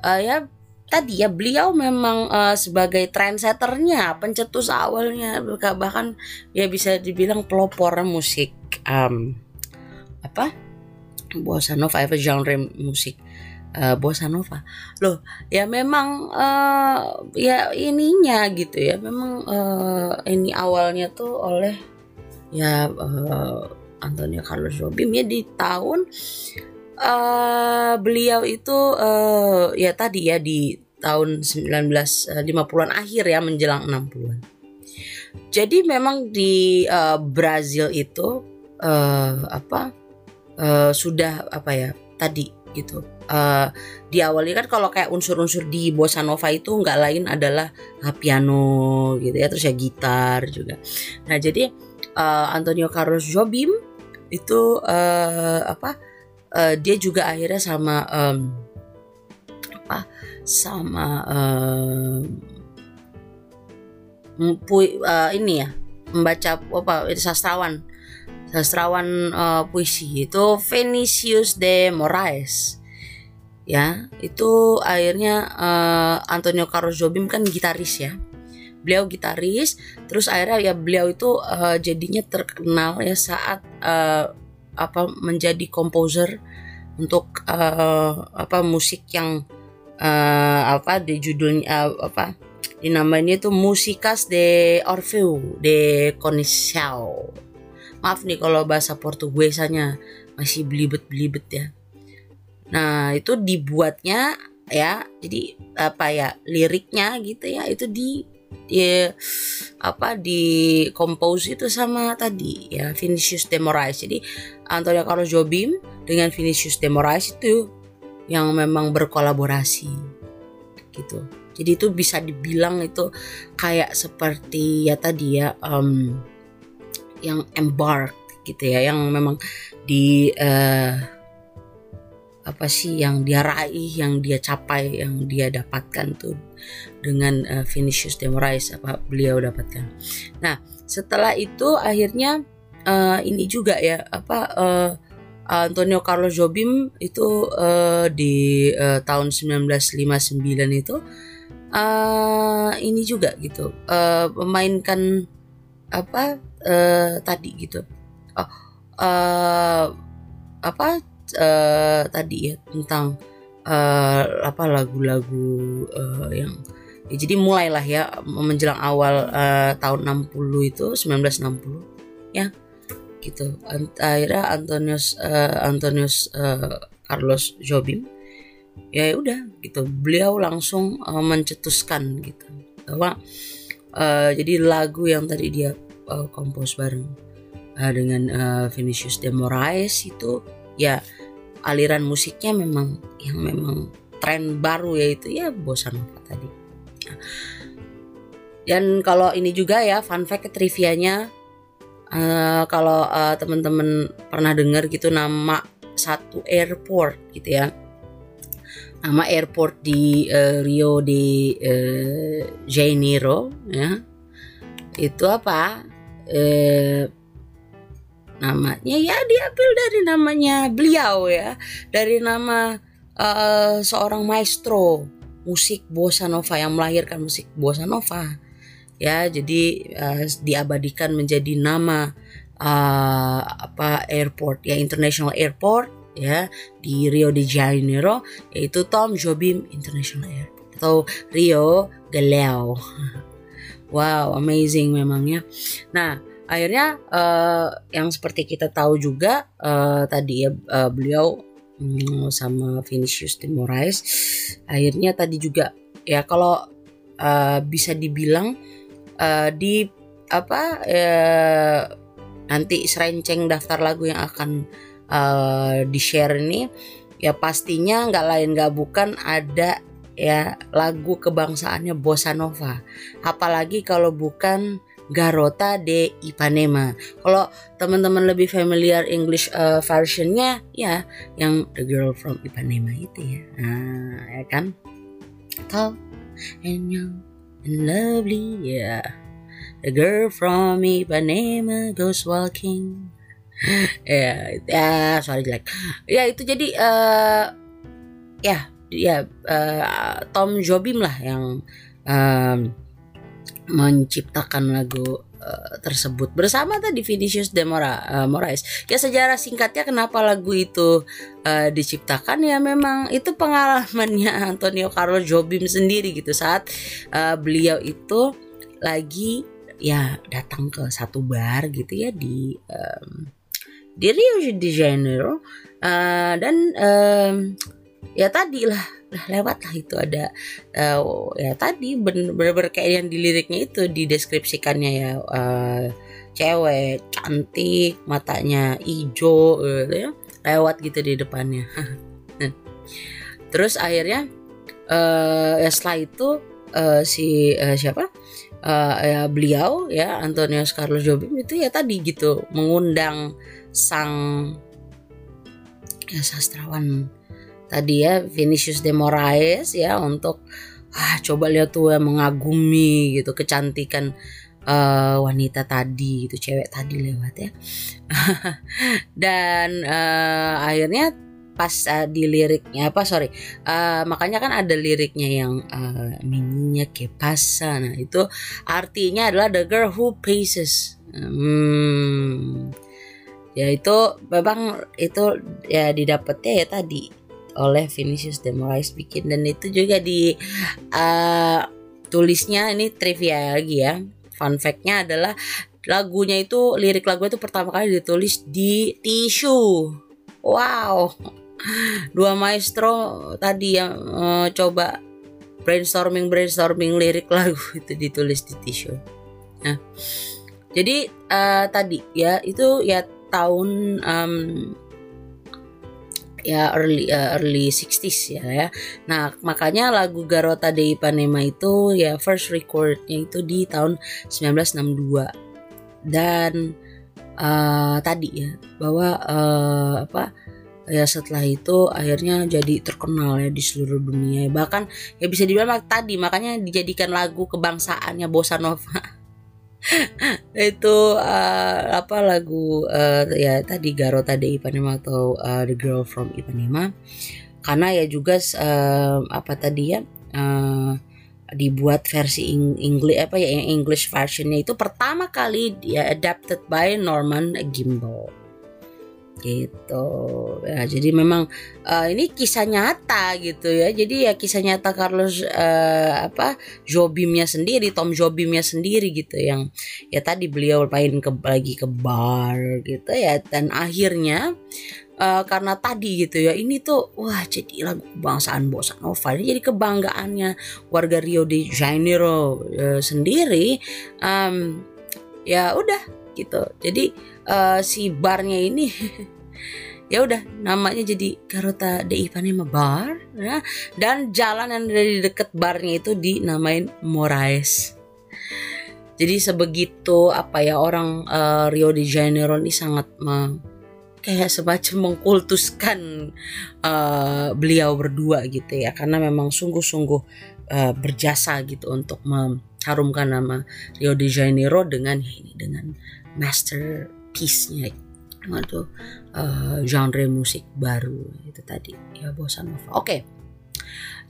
uh, 0.00 0.20
ya 0.20 0.48
tadi 0.92 1.24
ya 1.24 1.32
beliau 1.32 1.72
memang 1.72 2.28
uh, 2.28 2.52
sebagai 2.52 3.08
trendsetternya, 3.08 4.20
pencetus 4.20 4.68
awalnya 4.68 5.40
bahkan 5.72 6.20
ya 6.52 6.68
bisa 6.68 7.00
dibilang 7.00 7.48
pelopor 7.48 7.96
musik 8.04 8.52
um, 8.84 9.32
apa? 10.20 10.52
Bossa 11.32 11.72
nova 11.80 12.04
apa 12.04 12.20
genre 12.20 12.52
musik? 12.76 13.16
Uh, 13.72 13.96
bossa 13.96 14.28
nova. 14.28 14.60
Loh 15.00 15.24
ya 15.48 15.64
memang 15.64 16.28
uh, 16.28 17.24
ya 17.32 17.72
ininya 17.72 18.44
gitu 18.52 18.76
ya 18.76 19.00
memang 19.00 19.48
uh, 19.48 20.12
ini 20.28 20.52
awalnya 20.52 21.08
tuh 21.08 21.40
oleh 21.40 21.72
ya 22.52 22.84
uh, 22.92 23.64
Antonio 24.04 24.44
Carlos 24.44 24.76
Jobim 24.76 25.08
ya 25.16 25.24
di 25.24 25.40
tahun 25.56 26.04
uh, 27.02 27.94
beliau 27.98 28.46
itu 28.46 28.78
uh, 28.96 29.74
ya 29.74 29.92
tadi 29.92 30.30
ya 30.30 30.38
di 30.38 30.78
tahun 31.02 31.42
1950-an 31.42 32.90
akhir 32.94 33.24
ya 33.26 33.42
menjelang 33.42 33.90
60-an. 33.90 34.38
Jadi 35.50 35.82
memang 35.82 36.30
di 36.30 36.86
uh, 36.86 37.18
Brazil 37.18 37.90
itu 37.90 38.46
uh, 38.78 39.34
apa 39.50 39.90
uh, 40.56 40.92
sudah 40.94 41.50
apa 41.50 41.70
ya 41.74 41.90
tadi 42.16 42.46
gitu. 42.72 43.02
Uh, 43.28 43.68
diawali 44.08 44.52
kan 44.52 44.66
kalau 44.68 44.88
kayak 44.88 45.12
unsur-unsur 45.12 45.68
di 45.68 45.92
bossa 45.92 46.20
nova 46.24 46.48
itu 46.52 46.74
nggak 46.80 46.98
lain 47.00 47.24
adalah 47.28 47.70
piano 48.18 49.16
gitu 49.20 49.36
ya 49.36 49.48
terus 49.50 49.64
ya 49.66 49.74
gitar 49.74 50.46
juga. 50.48 50.78
Nah 51.28 51.36
jadi 51.40 51.72
uh, 52.16 52.46
Antonio 52.52 52.88
Carlos 52.88 53.24
Jobim 53.24 53.72
itu 54.32 54.80
uh, 54.80 55.60
apa 55.68 56.00
uh, 56.52 56.74
dia 56.78 56.94
juga 57.00 57.28
akhirnya 57.28 57.60
sama 57.60 58.04
um, 58.08 58.52
apa? 59.82 60.06
Sama 60.44 61.24
um, 61.28 62.40
pu, 64.64 65.00
uh, 65.02 65.30
ini 65.32 65.64
ya 65.64 65.68
membaca 66.12 66.60
apa 66.60 67.08
sastrawan. 67.16 67.82
Sastrawan 68.52 69.32
uh, 69.32 69.62
puisi 69.72 70.28
itu 70.28 70.60
Vinicius 70.60 71.56
de 71.56 71.88
Moraes. 71.88 72.76
Ya 73.64 74.10
itu 74.20 74.82
akhirnya 74.82 75.48
uh, 75.56 76.16
Antonio 76.28 76.68
Carlos 76.68 77.00
Jobim 77.00 77.30
kan 77.30 77.46
gitaris 77.48 78.02
ya. 78.02 78.12
Beliau 78.82 79.06
gitaris 79.06 79.78
terus 80.10 80.26
akhirnya 80.26 80.58
ya 80.58 80.72
beliau 80.74 81.08
itu 81.08 81.38
uh, 81.38 81.78
jadinya 81.78 82.20
terkenal 82.26 82.98
ya 83.00 83.14
saat 83.14 83.62
uh, 83.80 84.34
apa 84.76 85.08
menjadi 85.20 85.68
komposer 85.68 86.40
untuk 86.96 87.44
uh, 87.48 88.28
apa 88.32 88.60
musik 88.64 89.08
yang 89.12 89.44
uh, 90.00 90.62
apa 90.76 91.00
di 91.00 91.20
judulnya 91.20 91.64
uh, 91.68 92.08
apa 92.08 92.36
dinamainya 92.82 93.38
itu 93.38 93.48
Musikas 93.48 94.26
de 94.26 94.80
Orfeu 94.84 95.56
de 95.62 96.12
Coniciao 96.18 97.32
maaf 98.02 98.26
nih 98.26 98.36
kalau 98.36 98.66
bahasa 98.66 98.98
Portugesanya 98.98 99.96
masih 100.34 100.66
belibet-belibet 100.66 101.46
ya. 101.48 101.66
Nah 102.74 103.14
itu 103.14 103.38
dibuatnya 103.38 104.34
ya 104.66 105.06
jadi 105.22 105.54
apa 105.78 106.06
ya 106.10 106.28
liriknya 106.42 107.20
gitu 107.22 107.46
ya 107.46 107.70
itu 107.70 107.86
di 107.86 108.26
di 108.66 109.06
apa 109.82 110.14
di 110.16 110.86
compose 110.94 111.58
itu 111.58 111.66
sama 111.68 112.14
tadi 112.14 112.72
ya 112.72 112.94
Vinicius 112.96 113.50
de 113.50 113.58
Moraes. 113.58 114.02
Jadi 114.04 114.22
Antonio 114.70 115.04
Carlos 115.04 115.28
Jobim 115.28 115.76
dengan 116.06 116.32
Vinicius 116.32 116.80
de 116.80 116.88
Moraes 116.88 117.36
itu 117.36 117.68
yang 118.30 118.48
memang 118.54 118.94
berkolaborasi 118.94 119.90
gitu. 120.94 121.24
Jadi 121.52 121.70
itu 121.76 121.86
bisa 121.92 122.16
dibilang 122.20 122.80
itu 122.80 123.12
kayak 123.60 123.92
seperti 123.92 124.88
ya 124.88 124.96
tadi 124.96 125.36
ya 125.36 125.52
um, 125.60 126.16
yang 127.20 127.44
embark 127.54 128.16
gitu 128.48 128.72
ya 128.72 128.90
yang 128.90 128.98
memang 129.12 129.38
di 129.86 130.32
uh, 130.34 130.96
apa 132.42 132.66
sih 132.66 132.98
yang 132.98 133.22
dia 133.22 133.42
raih, 133.42 133.90
yang 133.94 134.18
dia 134.18 134.42
capai, 134.42 135.02
yang 135.02 135.30
dia 135.30 135.50
dapatkan 135.50 136.06
tuh 136.18 136.36
dengan 137.02 137.46
uh, 137.46 137.64
Vinicius 137.66 138.18
de 138.18 138.26
Moraes 138.26 138.74
apa 138.74 138.98
beliau 139.06 139.38
dapatkan. 139.38 139.84
Nah 140.42 140.58
setelah 140.86 141.34
itu 141.38 141.78
akhirnya 141.78 142.42
uh, 142.86 143.18
ini 143.22 143.46
juga 143.46 143.78
ya 143.78 144.02
apa 144.10 144.38
uh, 144.58 144.90
Antonio 145.52 146.00
Carlos 146.00 146.34
Jobim 146.38 146.90
itu 147.02 147.50
uh, 147.50 148.06
di 148.08 148.70
uh, 148.72 149.02
tahun 149.02 149.34
1959 149.34 150.38
itu 150.70 150.96
uh, 151.74 152.72
ini 152.78 153.02
juga 153.02 153.34
gitu 153.42 153.74
uh, 153.90 154.30
memainkan 154.38 155.26
apa 155.92 156.40
uh, 156.64 157.20
tadi 157.20 157.50
gitu 157.58 157.84
oh, 158.38 158.48
uh, 159.02 159.86
apa 160.62 160.88
uh, 161.36 162.06
tadi 162.08 162.52
ya 162.52 162.54
tentang 162.68 163.16
uh, 163.66 164.24
apa 164.42 164.64
lagu-lagu 164.66 165.86
uh, 165.90 166.30
yang 166.32 166.62
ya, 167.10 167.16
jadi 167.16 167.34
mulailah 167.38 167.84
ya 167.84 168.02
menjelang 168.24 168.78
awal 168.78 169.28
uh, 169.30 169.72
tahun 169.78 170.30
60 170.32 170.70
itu 170.70 170.86
1960 170.96 172.36
ya 172.36 172.48
gitu. 173.22 173.54
Akhirnya 174.02 174.50
Antonius 174.50 175.14
uh, 175.20 175.62
Antonius 175.62 176.26
uh, 176.34 176.82
Carlos 177.06 177.54
Jobim 177.62 178.08
ya 178.90 179.14
udah 179.14 179.46
gitu. 179.62 179.86
Beliau 179.86 180.40
langsung 180.42 180.98
uh, 181.04 181.22
mencetuskan 181.22 182.18
gitu. 182.24 182.46
Bahwa 182.88 183.16
uh, 183.94 184.30
jadi 184.34 184.58
lagu 184.58 185.06
yang 185.06 185.30
tadi 185.30 185.48
dia 185.54 185.70
uh, 186.10 186.26
kompos 186.32 186.74
bareng 186.74 187.06
uh, 187.78 187.92
dengan 187.92 188.22
uh, 188.32 188.66
Vinicius 188.72 189.22
de 189.22 189.30
Moraes 189.30 190.02
itu 190.04 190.42
ya 190.76 190.98
aliran 191.62 192.02
musiknya 192.02 192.52
memang 192.54 192.98
yang 193.22 193.38
memang 193.38 193.90
tren 194.22 194.62
baru 194.62 194.94
yaitu 194.98 195.34
ya 195.34 195.50
bossa 195.50 195.90
nova 195.90 196.18
tadi. 196.22 196.48
Dan 198.62 199.02
kalau 199.02 199.34
ini 199.34 199.50
juga 199.50 199.82
ya 199.82 199.98
fun 200.06 200.22
fact 200.22 200.54
trivianya 200.54 201.26
uh, 202.14 202.62
kalau 202.70 203.10
uh, 203.10 203.34
teman-teman 203.34 204.06
pernah 204.30 204.54
dengar 204.54 204.86
gitu 204.86 205.10
nama 205.10 205.58
satu 205.98 206.46
airport 206.46 207.18
gitu 207.34 207.58
ya. 207.58 207.74
Nama 209.02 209.26
airport 209.34 209.82
di 209.82 210.30
uh, 210.30 210.62
Rio 210.62 211.02
de 211.02 211.58
uh, 211.58 212.42
Janeiro 212.70 213.50
ya. 213.66 213.98
Itu 214.94 215.26
apa? 215.26 215.82
Uh, 216.30 217.10
namanya. 218.42 218.98
Ya 218.98 219.14
diambil 219.22 219.68
dari 219.78 220.00
namanya 220.02 220.56
beliau 220.66 221.30
ya. 221.30 221.54
Dari 221.94 222.18
nama 222.18 222.82
uh, 223.14 223.78
seorang 223.78 224.26
maestro 224.26 225.06
musik 225.46 225.86
bossa 225.86 226.26
nova 226.26 226.58
yang 226.58 226.74
melahirkan 226.74 227.22
musik 227.22 227.46
bossa 227.54 227.86
nova. 227.86 228.42
Ya 228.98 229.30
jadi 229.30 229.62
uh, 229.94 230.22
diabadikan 230.42 231.14
menjadi 231.14 231.54
nama 231.54 232.10
uh, 232.62 233.40
apa 233.42 234.06
airport 234.10 234.66
ya 234.66 234.78
international 234.78 235.34
airport 235.34 235.90
ya 236.14 236.46
di 236.78 237.08
Rio 237.08 237.32
de 237.32 237.42
Janeiro 237.42 238.20
yaitu 238.52 238.84
Tom 238.86 239.16
Jobim 239.16 239.64
International 239.72 240.28
Airport 240.28 240.68
atau 240.76 240.94
Rio 241.32 241.88
Galeão 242.12 242.76
wow 243.96 244.36
amazing 244.36 244.92
memangnya 244.92 245.40
nah 245.90 246.20
akhirnya 246.52 247.00
uh, 247.08 247.72
yang 247.88 248.12
seperti 248.12 248.44
kita 248.44 248.68
tahu 248.68 249.00
juga 249.00 249.48
uh, 249.56 250.04
tadi 250.04 250.44
ya 250.44 250.52
uh, 250.52 250.92
beliau 250.92 251.40
um, 251.80 252.28
sama 252.28 252.84
Vinicius 252.84 253.40
de 253.40 253.48
Moraes 253.48 254.04
akhirnya 254.68 255.16
tadi 255.16 255.40
juga 255.40 255.72
ya 256.04 256.28
kalau 256.28 256.60
uh, 257.16 257.58
bisa 257.64 257.96
dibilang 257.96 258.52
uh, 259.16 259.48
di 259.48 259.88
apa 260.28 260.62
uh, 260.84 261.80
nanti 262.52 262.84
serenceng 262.84 263.48
daftar 263.48 263.80
lagu 263.80 264.12
yang 264.12 264.20
akan 264.20 264.68
uh, 265.08 265.88
di 265.88 266.00
share 266.00 266.36
ini 266.36 266.68
ya 267.16 267.32
pastinya 267.32 268.12
nggak 268.12 268.26
lain 268.28 268.48
nggak 268.52 268.72
bukan 268.76 269.16
ada 269.24 269.80
ya 270.12 270.60
lagu 270.74 271.16
kebangsaannya 271.16 271.96
bossa 271.96 272.36
nova. 272.36 272.84
Apalagi 273.24 273.80
kalau 273.80 274.12
bukan 274.12 274.82
Garota 275.12 275.76
de 275.76 276.10
Ipanema. 276.24 276.96
Kalau 277.20 277.52
teman-teman 277.76 278.24
lebih 278.24 278.48
familiar 278.48 279.04
English 279.04 279.52
uh, 279.52 279.84
versionnya 279.84 280.64
ya 280.72 281.04
yang 281.36 281.68
The 281.76 281.84
Girl 281.84 282.16
from 282.16 282.40
Ipanema 282.42 282.96
itu 282.96 283.20
ya. 283.20 283.42
Nah, 283.60 284.24
ya 284.40 284.44
kan? 284.48 284.72
Tall 285.68 285.94
and 286.64 286.88
young 286.88 287.20
and 287.62 287.86
lovely 287.86 288.58
ya. 288.64 289.04
Yeah. 289.04 289.06
The 289.82 289.90
girl 289.90 290.30
from 290.30 290.86
Ipanema 290.86 291.90
goes 291.94 292.22
walking. 292.22 293.10
ya, 294.06 294.58
ya, 294.62 295.18
sorry 295.18 295.42
jelek. 295.42 295.66
Ya 296.06 296.30
itu 296.30 296.46
jadi 296.46 296.70
uh, 296.78 297.46
ya 298.42 298.70
ya 298.90 299.26
uh, 299.26 300.22
Tom 300.30 300.62
Jobim 300.62 301.02
lah 301.02 301.18
yang 301.18 301.66
um, 302.06 302.58
menciptakan 303.70 304.74
lagu 304.74 305.22
uh, 305.42 305.74
tersebut 305.82 306.34
bersama 306.34 306.78
tadi 306.78 307.02
Vinicius 307.02 307.50
de 307.50 307.62
Mora, 307.62 308.02
uh, 308.06 308.28
Moraes. 308.30 308.86
Ya 308.86 308.98
sejarah 308.98 309.38
singkatnya 309.38 309.86
kenapa 309.86 310.22
lagu 310.22 310.54
itu 310.54 311.06
uh, 311.46 311.68
diciptakan? 311.70 312.42
Ya 312.42 312.58
memang 312.58 313.10
itu 313.10 313.34
pengalamannya 313.34 314.30
Antonio 314.54 314.90
Carlos 314.90 315.26
Jobim 315.26 315.66
sendiri 315.66 316.14
gitu. 316.14 316.30
Saat 316.34 316.70
uh, 317.14 317.38
beliau 317.38 317.78
itu 317.82 318.34
lagi 318.82 319.46
ya 319.82 320.18
datang 320.30 320.70
ke 320.70 320.90
satu 320.90 321.22
bar 321.22 321.66
gitu 321.70 321.94
ya 321.94 322.10
di 322.14 322.54
um, 322.70 323.26
di 323.94 324.08
Rio 324.10 324.34
de 324.58 324.70
Janeiro. 324.70 325.42
Uh, 325.82 326.38
dan 326.38 326.56
um, 326.78 327.34
ya 328.12 328.28
tadi 328.28 328.68
lah 328.68 328.82
lah 329.12 329.24
lewat 329.28 329.56
lah 329.64 329.74
itu 329.76 329.94
ada 329.96 330.24
uh, 330.72 331.32
ya 331.36 331.52
tadi 331.56 331.96
bener-bener 332.00 332.72
kayak 332.72 332.90
yang 333.00 333.06
di 333.12 333.20
liriknya 333.20 333.68
itu 333.68 333.88
dideskripsikannya 333.88 334.90
ya 334.90 335.10
uh, 335.20 335.92
cewek 336.32 337.04
cantik 337.12 338.00
matanya 338.08 338.80
hijau 338.80 339.60
gitu 339.60 339.96
ya 340.08 340.10
lewat 340.42 340.82
gitu 340.82 340.98
di 341.02 341.14
depannya. 341.14 341.64
Terus 343.52 343.78
akhirnya 343.78 344.26
uh, 344.90 345.54
ya 345.62 345.70
setelah 345.70 345.98
itu 346.02 346.28
uh, 346.74 347.02
si 347.06 347.54
uh, 347.56 347.78
siapa? 347.78 348.10
Uh, 348.62 348.94
ya 349.02 349.20
beliau 349.26 349.90
ya 349.90 350.22
Antonius 350.22 350.70
Carlos 350.70 351.02
Jobim 351.02 351.34
itu 351.34 351.58
ya 351.58 351.66
tadi 351.66 351.98
gitu 351.98 352.46
mengundang 352.54 353.34
sang 353.74 354.54
ya 356.06 356.22
sastrawan 356.22 357.10
tadi 357.72 358.04
ya 358.04 358.20
Vinicius 358.20 358.84
de 358.84 358.92
Moraes 358.92 359.72
ya 359.72 359.96
untuk 359.96 360.44
ah 360.92 361.16
coba 361.24 361.48
lihat 361.48 361.72
tuh 361.72 361.88
ya 361.88 361.96
mengagumi 361.96 363.16
gitu 363.16 363.32
kecantikan 363.32 364.12
uh, 364.68 365.16
wanita 365.24 365.64
tadi 365.64 366.28
gitu 366.28 366.36
cewek 366.36 366.68
tadi 366.68 367.00
lewat 367.00 367.34
ya. 367.40 367.50
Dan 369.24 369.88
uh, 369.88 370.68
akhirnya 370.68 371.16
pas 371.52 371.72
uh, 371.88 372.08
di 372.08 372.24
liriknya 372.24 372.88
apa 372.88 373.04
sorry 373.04 373.28
uh, 373.68 374.08
makanya 374.08 374.40
kan 374.40 374.56
ada 374.56 374.72
liriknya 374.72 375.44
yang 375.44 375.60
uh, 375.68 376.16
mininya 376.24 376.88
que 376.88 377.12
pasa 377.12 377.76
nah 377.76 377.92
itu 377.92 378.24
artinya 378.64 379.28
adalah 379.28 379.48
the 379.52 379.64
girl 379.64 379.92
who 379.92 380.16
paces. 380.20 380.96
Hmm, 381.12 382.72
ya 383.52 383.68
itu 383.68 384.16
memang 384.32 384.80
itu 384.96 385.44
ya 385.68 385.92
didapatnya 385.92 386.64
ya 386.64 386.66
tadi 386.68 387.21
oleh 387.56 387.88
Vinicius 387.88 388.40
de 388.40 388.52
Moraes 388.54 388.92
bikin. 388.92 389.28
Dan 389.28 389.44
itu 389.44 389.68
juga 389.68 389.98
di 389.98 390.36
uh, 390.92 391.60
tulisnya 392.12 392.70
ini 392.72 392.92
trivia 392.92 393.56
lagi 393.56 393.76
ya. 393.80 394.00
Fun 394.32 394.56
factnya 394.60 395.04
adalah 395.04 395.32
lagunya 395.86 396.38
itu 396.38 396.78
lirik 396.78 397.06
lagu 397.08 397.26
itu 397.26 397.38
pertama 397.40 397.74
kali 397.74 397.98
ditulis 397.98 398.46
di 398.46 398.96
tisu. 399.00 399.90
Wow. 400.42 401.14
Dua 402.10 402.34
maestro 402.34 403.34
tadi 403.38 403.78
yang 403.78 403.94
uh, 403.94 404.46
coba 404.50 404.98
brainstorming 405.62 406.26
brainstorming 406.26 406.98
lirik 406.98 407.30
lagu 407.30 407.58
itu 407.78 407.94
ditulis 407.94 408.42
di 408.46 408.54
tisu. 408.60 408.92
Nah 409.62 409.78
jadi 410.72 411.06
uh, 411.28 411.66
tadi 411.68 412.00
ya 412.16 412.40
itu 412.42 412.80
ya 412.82 413.04
tahun 413.32 414.00
um, 414.04 414.34
ya 416.42 416.74
early 416.74 417.08
uh, 417.08 417.38
early 417.38 417.70
60s 417.70 418.38
ya 418.38 418.44
ya. 418.44 418.68
Nah, 419.06 419.34
makanya 419.42 419.90
lagu 419.94 420.26
Garota 420.26 420.74
de 420.74 420.94
Ipanema 420.94 421.42
itu 421.42 421.94
ya 421.96 422.18
first 422.18 422.50
recordnya 422.50 423.26
itu 423.26 423.42
di 423.42 423.66
tahun 423.66 423.98
1962. 424.28 425.30
Dan 426.02 426.74
uh, 427.38 427.98
tadi 428.02 428.30
ya 428.34 428.50
bahwa 428.82 429.08
uh, 429.22 429.94
apa 430.06 430.34
ya 430.90 431.06
setelah 431.06 431.46
itu 431.46 431.86
akhirnya 431.88 432.42
jadi 432.50 432.82
terkenal 432.82 433.38
ya 433.38 433.50
di 433.54 433.62
seluruh 433.62 434.02
dunia 434.02 434.50
bahkan 434.50 434.90
ya 435.22 435.30
bisa 435.30 435.46
dibilang 435.46 435.86
tadi 435.86 436.18
makanya 436.18 436.58
dijadikan 436.58 437.14
lagu 437.14 437.46
kebangsaannya 437.46 438.26
bossa 438.26 438.58
nova 438.58 439.11
itu 440.72 440.96
uh, 441.16 441.82
apa 441.92 442.24
lagu 442.24 442.84
uh, 442.88 443.24
ya 443.32 443.60
tadi 443.64 443.92
Garota 443.92 444.36
de 444.36 444.56
Ipanema 444.56 444.98
atau 444.98 445.36
uh, 445.36 445.62
The 445.64 445.76
Girl 445.76 446.02
from 446.04 446.32
Ipanema. 446.36 446.92
Karena 447.62 447.94
ya 447.94 448.04
juga 448.10 448.36
uh, 448.38 449.22
apa 449.30 449.54
tadi 449.54 449.94
ya 449.94 450.00
uh, 450.34 450.92
dibuat 451.52 452.08
versi 452.08 452.52
English 452.80 453.20
apa 453.20 453.36
ya 453.36 453.48
English 453.68 454.08
versionnya 454.08 454.64
itu 454.64 454.72
pertama 454.74 455.28
kali 455.28 455.76
dia 455.78 456.08
adapted 456.08 456.64
by 456.66 456.96
Norman 456.96 457.54
Gimbel 457.70 458.41
gitu. 459.42 460.06
Ya 460.62 460.86
jadi 460.86 461.10
memang 461.10 461.50
uh, 461.82 462.06
ini 462.06 462.30
kisah 462.30 462.64
nyata 462.64 463.34
gitu 463.42 463.68
ya. 463.68 463.90
Jadi 463.90 464.30
ya 464.30 464.38
kisah 464.38 464.62
nyata 464.62 464.94
Carlos 464.94 465.42
uh, 465.42 466.30
apa 466.30 466.54
Jobimnya 466.86 467.50
sendiri 467.50 467.90
Tom 467.90 468.14
Jobimnya 468.14 468.62
sendiri 468.62 469.10
gitu 469.10 469.36
yang 469.36 469.74
ya 470.08 470.22
tadi 470.22 470.46
beliau 470.46 470.86
main 470.86 471.18
ke 471.18 471.30
lagi 471.42 471.74
ke 471.74 471.90
bar 471.90 472.86
gitu 472.86 473.10
ya. 473.10 473.42
Dan 473.42 473.74
akhirnya 473.74 474.54
uh, 475.18 475.42
karena 475.42 475.74
tadi 475.76 476.22
gitu 476.24 476.38
ya 476.38 476.54
ini 476.54 476.78
tuh 476.78 477.10
wah 477.18 477.42
jadi 477.42 477.92
lagu 477.92 478.06
kebangsaan 478.06 478.70
bossa 478.70 478.94
nova. 479.02 479.34
Ini 479.34 479.58
jadi 479.58 479.60
kebanggaannya 479.74 480.50
warga 480.94 481.18
Rio 481.18 481.42
de 481.42 481.66
Janeiro 481.66 482.62
uh, 482.62 483.02
sendiri. 483.02 483.82
Um, 484.22 484.86
ya 485.42 485.74
udah 485.74 486.02
gitu. 486.38 486.62
Jadi 486.80 487.12
uh, 487.48 487.80
si 487.80 488.10
barnya 488.10 488.58
ini 488.58 488.86
ya 490.12 490.20
udah 490.22 490.44
namanya 490.60 491.02
jadi 491.08 491.40
Garota 491.48 492.04
de 492.04 492.20
Ipanema 492.20 492.68
Bar 492.68 493.16
ya. 493.32 493.64
dan 493.96 494.28
jalan 494.28 494.68
yang 494.68 494.84
dari 494.84 495.24
deket 495.24 495.48
barnya 495.56 496.04
itu 496.04 496.12
dinamain 496.12 496.92
Moraes 497.00 497.96
jadi 499.16 499.38
sebegitu 499.38 500.34
apa 500.34 500.64
ya 500.64 500.76
orang 500.82 501.24
uh, 501.30 501.70
Rio 501.70 501.94
de 501.94 502.02
Janeiro 502.02 502.58
ini 502.58 502.74
sangat 502.74 503.06
me, 503.22 503.60
kayak 504.18 504.50
semacam 504.50 505.14
mengkultuskan 505.14 506.32
uh, 506.82 507.54
beliau 507.54 507.94
berdua 507.94 508.44
gitu 508.50 508.82
ya 508.82 508.90
karena 508.90 509.22
memang 509.22 509.54
sungguh-sungguh 509.54 510.20
uh, 510.74 510.92
berjasa 510.96 511.60
gitu 511.64 511.92
untuk 511.92 512.18
mengharumkan 512.26 513.30
nama 513.30 513.56
Rio 513.96 514.12
de 514.18 514.26
Janeiro 514.26 514.82
dengan 514.84 515.22
ini 515.22 515.52
dengan 515.54 515.92
masterpiece-nya 517.32 517.88
atau 518.42 518.90
uh, 519.38 519.80
genre 519.86 520.26
musik 520.26 520.66
baru 520.74 521.30
itu 521.46 521.62
tadi 521.64 521.94
ya 522.18 522.34
bossa 522.34 522.60
nova. 522.66 522.90
Oke. 522.92 523.06
Okay. 523.06 523.20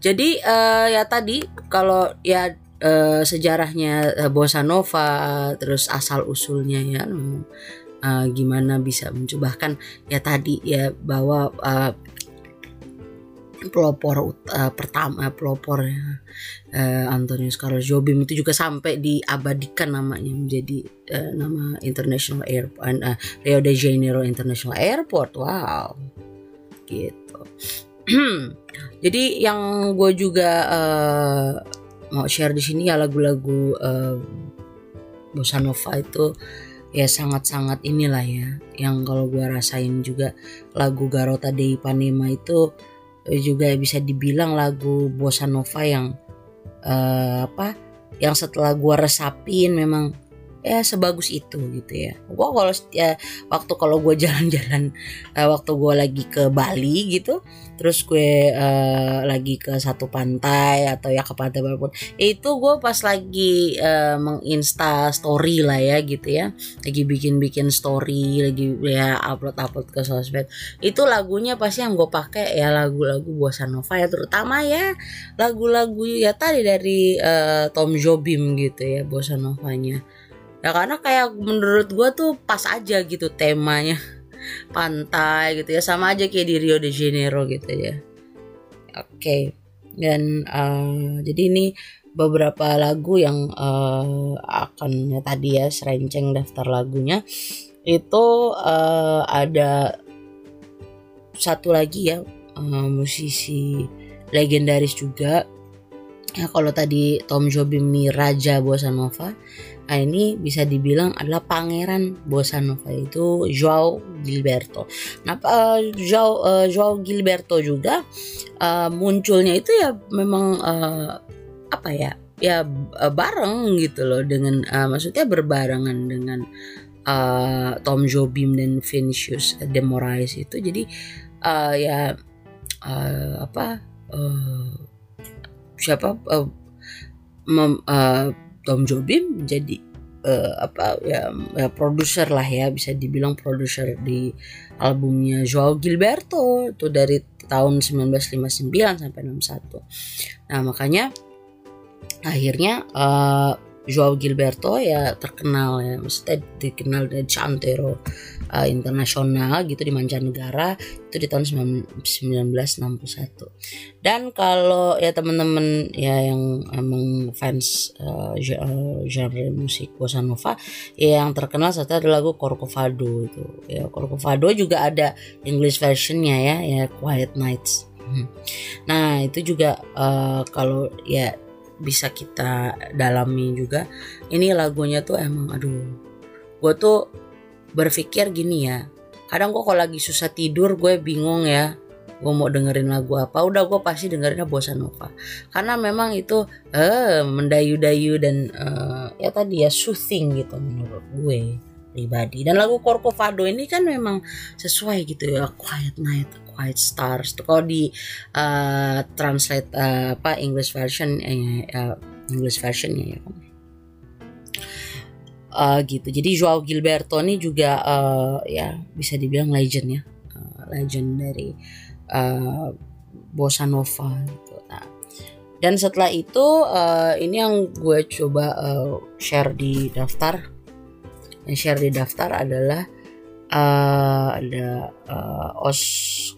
Jadi 0.02 0.36
uh, 0.42 0.86
ya 0.92 1.06
tadi 1.08 1.40
kalau 1.72 2.12
ya 2.20 2.52
uh, 2.84 3.22
sejarahnya 3.24 4.26
uh, 4.26 4.30
bossa 4.30 4.60
nova 4.60 5.50
terus 5.56 5.88
asal 5.88 6.28
usulnya 6.28 6.82
ya 6.84 7.02
uh, 7.08 8.26
gimana 8.30 8.76
bisa 8.82 9.08
mencobahkan 9.14 9.80
ya 10.12 10.20
tadi 10.20 10.60
ya 10.60 10.92
bahwa 10.92 11.48
uh, 11.62 11.96
pelopor 13.70 14.34
uh, 14.50 14.72
pertama 14.74 15.30
pelopor 15.30 15.84
uh, 15.84 17.06
Antonius 17.12 17.60
Carlos 17.60 17.86
Jobim 17.86 18.24
itu 18.24 18.40
juga 18.42 18.50
sampai 18.50 18.98
diabadikan 18.98 19.94
namanya 19.94 20.32
menjadi 20.32 20.82
uh, 21.12 21.30
nama 21.36 21.78
International 21.84 22.42
Airport 22.48 22.98
uh, 23.04 23.16
Rio 23.44 23.60
de 23.60 23.72
Janeiro 23.76 24.24
International 24.24 24.74
Airport. 24.80 25.30
Wow. 25.38 25.94
Gitu. 26.88 27.40
Jadi 29.04 29.22
yang 29.44 29.92
gue 29.94 30.10
juga 30.16 30.50
uh, 30.66 31.52
mau 32.10 32.26
share 32.26 32.56
di 32.56 32.62
sini 32.64 32.90
ya 32.90 32.98
lagu-lagu 32.98 33.76
uh, 33.78 34.16
bossa 35.36 35.62
nova 35.62 35.96
itu 35.96 36.34
ya 36.92 37.08
sangat-sangat 37.08 37.80
inilah 37.88 38.20
ya 38.20 38.48
yang 38.76 39.00
kalau 39.00 39.24
gue 39.24 39.40
rasain 39.40 40.04
juga 40.04 40.36
lagu 40.76 41.08
Garota 41.08 41.48
de 41.48 41.80
Ipanema 41.80 42.28
itu 42.28 42.68
Eh, 42.68 42.91
juga 43.28 43.70
bisa 43.78 44.02
dibilang 44.02 44.58
lagu 44.58 45.06
bossa 45.12 45.46
nova 45.46 45.82
yang 45.86 46.14
uh, 46.82 47.46
apa 47.46 47.74
yang 48.18 48.34
setelah 48.34 48.74
gua 48.74 48.98
resapin 48.98 49.74
memang 49.74 50.14
ya 50.62 50.80
sebagus 50.86 51.28
itu 51.34 51.58
gitu 51.58 51.92
ya. 51.92 52.14
Gua 52.30 52.54
kalau 52.54 52.72
ya, 52.94 53.18
waktu 53.50 53.72
kalau 53.74 53.98
gue 53.98 54.14
jalan-jalan 54.24 54.94
uh, 55.34 55.46
waktu 55.50 55.72
gue 55.74 55.94
lagi 55.98 56.24
ke 56.30 56.48
Bali 56.48 57.10
gitu, 57.10 57.42
terus 57.76 58.06
gue 58.06 58.54
uh, 58.54 59.26
lagi 59.26 59.58
ke 59.58 59.74
satu 59.76 60.06
pantai 60.06 60.86
atau 60.86 61.10
ya 61.10 61.26
ke 61.26 61.34
pantai 61.34 61.60
apa 61.60 61.78
pun, 61.78 61.90
itu 62.16 62.48
gue 62.48 62.74
pas 62.78 62.94
lagi 63.02 63.76
uh, 63.82 64.16
menginsta 64.22 65.10
story 65.10 65.66
lah 65.66 65.82
ya 65.82 65.98
gitu 66.06 66.30
ya, 66.30 66.54
lagi 66.86 67.02
bikin-bikin 67.02 67.74
story, 67.74 68.46
lagi 68.46 68.70
ya 68.86 69.18
upload-upload 69.18 69.90
ke 69.90 70.06
sosmed, 70.06 70.46
itu 70.78 71.02
lagunya 71.02 71.58
pasti 71.58 71.82
yang 71.82 71.98
gue 71.98 72.06
pakai 72.06 72.54
ya 72.54 72.70
lagu-lagu 72.70 73.26
bossa 73.34 73.66
nova 73.66 73.98
ya 73.98 74.06
terutama 74.06 74.62
ya 74.62 74.94
lagu-lagu 75.34 76.06
ya 76.06 76.36
tadi 76.38 76.62
dari 76.62 77.18
uh, 77.18 77.66
Tom 77.74 77.98
Jobim 77.98 78.54
gitu 78.54 78.86
ya 78.86 79.02
bossa 79.02 79.34
novanya 79.34 80.04
ya 80.62 80.70
karena 80.70 80.96
kayak 81.02 81.34
menurut 81.34 81.90
gue 81.90 82.08
tuh 82.14 82.38
pas 82.46 82.62
aja 82.70 83.02
gitu 83.02 83.28
temanya. 83.34 83.98
Pantai 84.74 85.62
gitu 85.62 85.70
ya 85.78 85.82
sama 85.82 86.18
aja 86.18 86.26
kayak 86.26 86.46
di 86.50 86.56
Rio 86.58 86.76
de 86.82 86.90
Janeiro 86.90 87.46
gitu 87.46 87.70
ya. 87.70 87.94
Oke 88.92 89.18
okay. 89.18 89.42
dan 89.94 90.42
uh, 90.50 91.22
jadi 91.22 91.42
ini 91.46 91.74
beberapa 92.12 92.76
lagu 92.76 93.16
yang 93.16 93.48
uh, 93.56 94.36
akan 94.44 95.16
ya, 95.16 95.20
tadi 95.24 95.56
ya 95.56 95.66
serenceng 95.72 96.36
daftar 96.36 96.68
lagunya. 96.68 97.24
Itu 97.82 98.54
uh, 98.54 99.26
ada 99.26 99.96
satu 101.34 101.72
lagi 101.72 102.12
ya 102.12 102.22
uh, 102.56 102.88
musisi 102.92 103.88
legendaris 104.30 104.94
juga. 104.96 105.48
Ya 106.32 106.48
kalau 106.48 106.72
tadi 106.72 107.20
Tom 107.28 107.52
Jobim 107.52 107.92
ini 107.92 108.08
raja 108.08 108.56
bossa 108.64 108.88
nova 108.88 109.36
nah 109.92 110.00
ini 110.00 110.40
bisa 110.40 110.64
dibilang 110.64 111.12
adalah 111.20 111.44
pangeran 111.44 112.16
bossa 112.24 112.64
nova 112.64 112.88
itu 112.88 113.44
Joao 113.52 114.00
Gilberto. 114.24 114.88
Nah 115.28 115.36
uh, 115.36 115.84
Joao 115.92 116.40
uh, 116.40 116.64
Joao 116.64 117.04
Gilberto 117.04 117.60
juga 117.60 118.00
uh, 118.56 118.88
munculnya 118.88 119.52
itu 119.52 119.68
ya 119.68 119.92
memang 120.08 120.56
uh, 120.64 121.20
apa 121.68 121.92
ya 121.92 122.16
ya 122.40 122.64
bareng 123.12 123.76
gitu 123.76 124.08
loh 124.08 124.24
dengan 124.24 124.64
uh, 124.64 124.88
maksudnya 124.88 125.28
berbarengan 125.28 126.08
dengan 126.08 126.40
uh, 127.04 127.76
Tom 127.84 128.08
Jobim 128.08 128.56
dan 128.56 128.80
Vinicius 128.80 129.60
de 129.60 129.80
Moraes 129.84 130.40
itu. 130.40 130.56
Jadi 130.56 130.88
uh, 131.44 131.76
ya 131.76 132.16
uh, 132.80 133.34
apa 133.44 133.76
uh, 134.08 134.72
siapa 135.76 136.16
uh, 136.32 136.48
mem, 137.44 137.76
uh, 137.84 138.32
Tom 138.62 138.86
Jobim 138.86 139.42
menjadi 139.42 139.82
uh, 140.26 140.54
apa 140.62 140.98
ya, 141.02 141.30
ya 141.58 141.68
produser 141.70 142.30
lah 142.30 142.46
ya 142.46 142.70
bisa 142.70 142.94
dibilang 142.94 143.34
produser 143.34 143.98
di 144.00 144.30
albumnya 144.78 145.42
Joao 145.42 145.78
Gilberto 145.78 146.70
itu 146.70 146.86
dari 146.88 147.20
tahun 147.46 147.82
1959 147.82 149.02
sampai 149.02 149.20
61. 149.20 150.50
Nah 150.50 150.60
makanya 150.62 151.10
akhirnya 152.22 152.86
uh, 152.94 153.54
Joao 153.86 154.18
Gilberto 154.18 154.78
ya 154.78 155.14
terkenal 155.18 155.82
ya. 155.82 155.98
Maksudnya 155.98 156.42
dikenal 156.58 157.10
dari 157.10 157.26
Chantero 157.26 157.98
uh, 158.50 158.66
internasional 158.66 159.66
gitu 159.66 159.82
di 159.82 159.92
mancanegara. 159.94 160.78
Itu 161.08 161.16
di 161.20 161.28
tahun 161.28 161.44
1961 161.44 164.02
dan 164.02 164.34
kalau 164.34 164.98
ya 164.98 165.14
teman-teman 165.14 165.92
ya 165.94 166.32
yang 166.32 166.66
emang 166.74 167.30
fans 167.36 167.94
uh, 168.02 168.34
genre 169.06 169.46
musik 169.54 169.94
bossa 169.94 170.18
nova 170.18 170.58
ya 170.98 171.22
yang 171.22 171.30
terkenal 171.36 171.70
satu 171.70 172.02
adalah 172.02 172.18
lagu 172.18 172.34
Corcovado 172.34 173.26
itu. 173.26 173.44
Ya 173.70 173.86
Corcovado 173.86 174.50
juga 174.50 174.82
ada 174.82 175.14
English 175.46 175.78
versionnya 175.78 176.36
ya 176.38 176.56
ya 176.66 176.82
Quiet 176.90 177.38
Nights. 177.38 177.90
Hmm. 178.02 178.28
nah 178.84 179.24
itu 179.24 179.54
juga 179.54 179.80
uh, 179.96 180.44
kalau 180.52 180.92
ya 181.08 181.32
bisa 181.82 182.14
kita 182.14 182.78
dalami 182.94 183.58
juga. 183.58 183.90
Ini 184.30 184.54
lagunya 184.54 185.02
tuh 185.02 185.18
emang 185.18 185.50
aduh 185.50 185.82
gue 186.62 186.72
tuh 186.78 187.10
berpikir 187.74 188.30
gini 188.30 188.70
ya 188.70 188.86
kadang 189.26 189.50
gue 189.50 189.64
kalau 189.64 189.80
lagi 189.82 189.98
susah 189.98 190.30
tidur 190.30 190.78
gue 190.78 191.00
bingung 191.02 191.48
ya 191.48 191.74
gue 192.22 192.30
mau 192.30 192.46
dengerin 192.46 192.86
lagu 192.86 193.18
apa 193.18 193.42
udah 193.42 193.66
gue 193.66 193.82
pasti 193.82 194.06
dengerinnya 194.06 194.46
bossa 194.46 194.78
nova. 194.78 195.10
Karena 195.50 195.74
memang 195.74 196.14
itu 196.14 196.46
eh 196.70 197.26
mendayu-dayu 197.26 198.22
dan 198.22 198.46
uh, 198.54 199.10
ya 199.18 199.34
tadi 199.34 199.66
ya 199.66 199.70
soothing 199.74 200.38
gitu 200.38 200.54
menurut 200.62 201.02
gue 201.18 201.58
pribadi. 201.90 202.46
Dan 202.46 202.62
lagu 202.62 202.78
Corcovado 202.78 203.42
ini 203.42 203.66
kan 203.66 203.82
memang 203.82 204.22
sesuai 204.54 205.02
gitu 205.02 205.34
ya 205.34 205.50
quiet 205.58 205.98
night 205.98 206.30
White 206.56 206.80
Stars. 206.80 207.36
Kalau 207.38 207.64
di 207.64 207.88
uh, 208.36 209.00
translate 209.16 209.70
uh, 209.74 210.14
apa 210.16 210.38
English 210.38 210.72
version 210.72 211.18
eh, 211.20 211.64
uh, 211.72 211.96
English 212.30 212.60
versionnya 212.60 213.16
ya 213.16 213.20
kan. 213.20 213.36
Uh, 215.52 215.78
gitu. 215.84 216.08
Jadi 216.08 216.30
Joao 216.32 216.64
Gilberto 216.64 217.20
ini 217.20 217.36
juga 217.36 217.84
uh, 217.84 218.40
ya 218.48 218.72
bisa 218.96 219.20
dibilang 219.20 219.52
legend 219.52 220.00
ya, 220.00 220.00
uh, 220.32 220.64
legend 220.72 221.20
dari 221.20 221.52
uh, 222.08 222.72
bossa 223.12 223.68
nova 223.68 224.16
gitu. 224.24 224.56
Nah, 224.72 224.88
dan 225.60 225.76
setelah 225.76 226.08
itu 226.08 226.46
uh, 226.64 227.20
ini 227.20 227.36
yang 227.36 227.68
gue 227.68 228.00
coba 228.08 228.56
uh, 228.56 228.96
share 229.20 229.52
di 229.52 229.92
daftar, 229.92 230.40
yang 231.44 231.56
share 231.56 231.84
di 231.84 231.92
daftar 231.92 232.32
adalah 232.32 232.88
uh, 233.52 234.28
ada 234.40 234.88
uh, 235.06 235.68
Os 235.68 235.80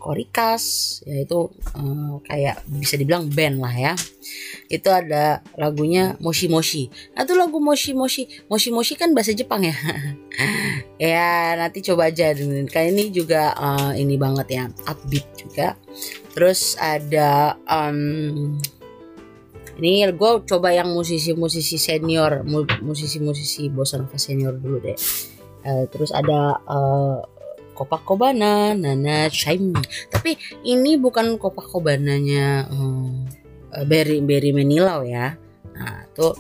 Korikas 0.03 0.99
yaitu 1.07 1.49
uh, 1.79 2.19
kayak 2.27 2.61
bisa 2.67 2.99
dibilang 2.99 3.31
band 3.31 3.63
lah 3.63 3.73
ya. 3.73 3.95
Itu 4.67 4.91
ada 4.91 5.41
lagunya 5.55 6.19
Moshi 6.19 6.51
Moshi 6.51 6.91
nah 7.15 7.23
itu 7.23 7.39
lagu 7.39 7.63
Moshi 7.63 7.95
Moshi 7.95 8.27
Moshi 8.51 8.75
Moshi 8.75 8.95
kan 8.99 9.15
bahasa 9.15 9.31
Jepang 9.33 9.63
ya? 9.63 9.77
Ya 10.95 11.59
nanti 11.59 11.83
coba 11.83 12.11
aja. 12.11 12.35
Kayak 12.71 12.89
ini 12.95 13.11
juga 13.11 13.55
uh, 13.55 13.93
ini 13.95 14.15
banget 14.15 14.47
ya 14.51 14.65
upbeat 14.87 15.27
juga. 15.39 15.75
Terus 16.35 16.79
ada 16.79 17.59
um, 17.67 18.59
ini 19.79 20.07
gue 20.11 20.31
coba 20.47 20.71
yang 20.71 20.91
musisi-musisi 20.95 21.79
senior 21.79 22.47
musisi-musisi 22.83 23.71
bossa 23.75 23.99
nova 23.99 24.19
senior 24.19 24.55
dulu 24.55 24.79
deh 24.79 24.95
uh, 25.67 25.85
terus 25.91 26.15
ada 26.15 26.61
uh, 26.69 27.25
Copacabana, 27.75 28.71
Nana 28.79 29.27
Shaimi. 29.27 29.75
Tapi 30.07 30.39
ini 30.63 30.95
bukan 30.95 31.35
Copacabananya 31.43 32.71
um, 32.71 33.27
Berry 33.91 34.23
Berry 34.23 34.55
Menilau 34.55 35.03
ya. 35.03 35.35
Nah, 35.75 36.07
itu 36.07 36.31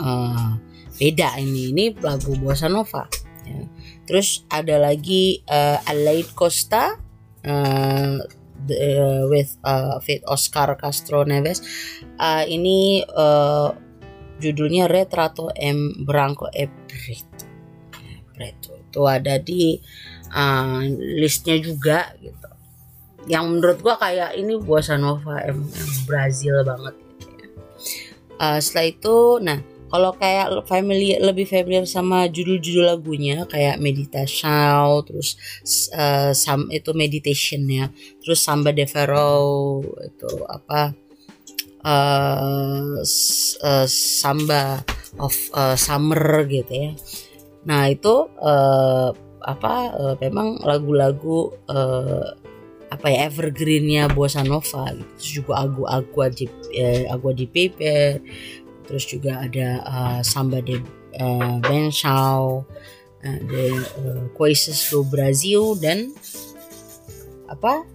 uh, 0.00 0.56
beda 0.96 1.36
ini. 1.36 1.76
Ini 1.76 1.84
lagu 2.00 2.32
bossa 2.40 2.72
nova. 2.72 3.04
Ya. 3.44 3.68
Terus 4.08 4.48
ada 4.48 4.80
lagi 4.80 5.44
uh, 5.44 5.76
Alaid 5.84 6.32
Costa 6.32 6.96
uh, 7.44 8.16
the, 8.64 8.76
uh, 8.80 9.22
with 9.28 9.60
uh, 9.60 10.00
Oscar 10.24 10.72
Castro 10.80 11.28
Neves. 11.28 11.60
Uh, 12.16 12.48
ini 12.48 13.04
uh, 13.12 13.76
judulnya 14.40 14.88
Retrato 14.88 15.52
M 15.52 16.00
Branco 16.08 16.48
Ebrit 16.48 17.28
itu 18.48 18.70
itu 18.72 19.00
ada 19.06 19.34
di 19.36 19.76
uh, 20.32 20.80
listnya 21.20 21.56
juga 21.60 22.10
gitu. 22.18 22.48
Yang 23.28 23.44
menurut 23.52 23.78
gua 23.84 23.94
kayak 24.00 24.32
ini 24.40 24.56
bossa 24.56 24.96
nova 24.96 25.44
emang, 25.44 25.68
Brazil 26.08 26.64
banget 26.64 26.94
gitu 27.20 27.34
ya. 27.36 27.48
Uh, 28.40 28.58
setelah 28.58 28.86
itu 28.88 29.16
nah 29.44 29.60
kalau 29.90 30.14
kayak 30.14 30.64
family 30.70 31.18
lebih 31.18 31.50
familiar 31.50 31.82
sama 31.82 32.30
judul-judul 32.30 32.94
lagunya 32.94 33.42
kayak 33.50 33.82
meditation 33.82 35.02
terus 35.02 35.34
uh, 35.92 36.30
sam 36.30 36.70
itu 36.70 36.94
meditation 36.94 37.66
ya. 37.66 37.90
Terus 38.22 38.38
samba 38.38 38.70
de 38.70 38.86
ferro 38.86 39.82
itu 39.82 40.30
apa 40.46 40.94
uh, 41.84 43.02
uh, 43.66 43.86
samba 43.90 44.80
of 45.18 45.34
uh, 45.52 45.76
summer 45.76 46.46
gitu 46.46 46.72
ya 46.72 46.92
Nah 47.64 47.92
itu 47.92 48.28
uh, 48.40 49.10
apa 49.40 49.74
uh, 49.96 50.14
memang 50.20 50.60
lagu-lagu 50.60 51.52
uh, 51.68 52.28
apa 52.90 53.06
ya 53.06 53.30
evergreennya 53.30 54.10
bossa 54.10 54.42
nova 54.42 54.90
gitu. 54.92 55.12
Terus 55.16 55.30
juga 55.42 55.52
agu 55.62 55.82
agua 55.86 56.26
di 56.28 56.50
eh, 56.74 57.06
agua 57.06 57.32
di 57.32 57.46
pepe 57.46 58.18
terus 58.84 59.06
juga 59.06 59.46
ada 59.46 59.68
uh, 59.86 60.20
samba 60.26 60.58
de 60.58 60.82
uh, 61.22 61.62
Benchau, 61.62 62.66
ada 63.22 63.64
Coisas 64.34 64.90
do 64.90 65.06
Brasil 65.06 65.78
dan 65.78 66.10
apa? 67.46 67.86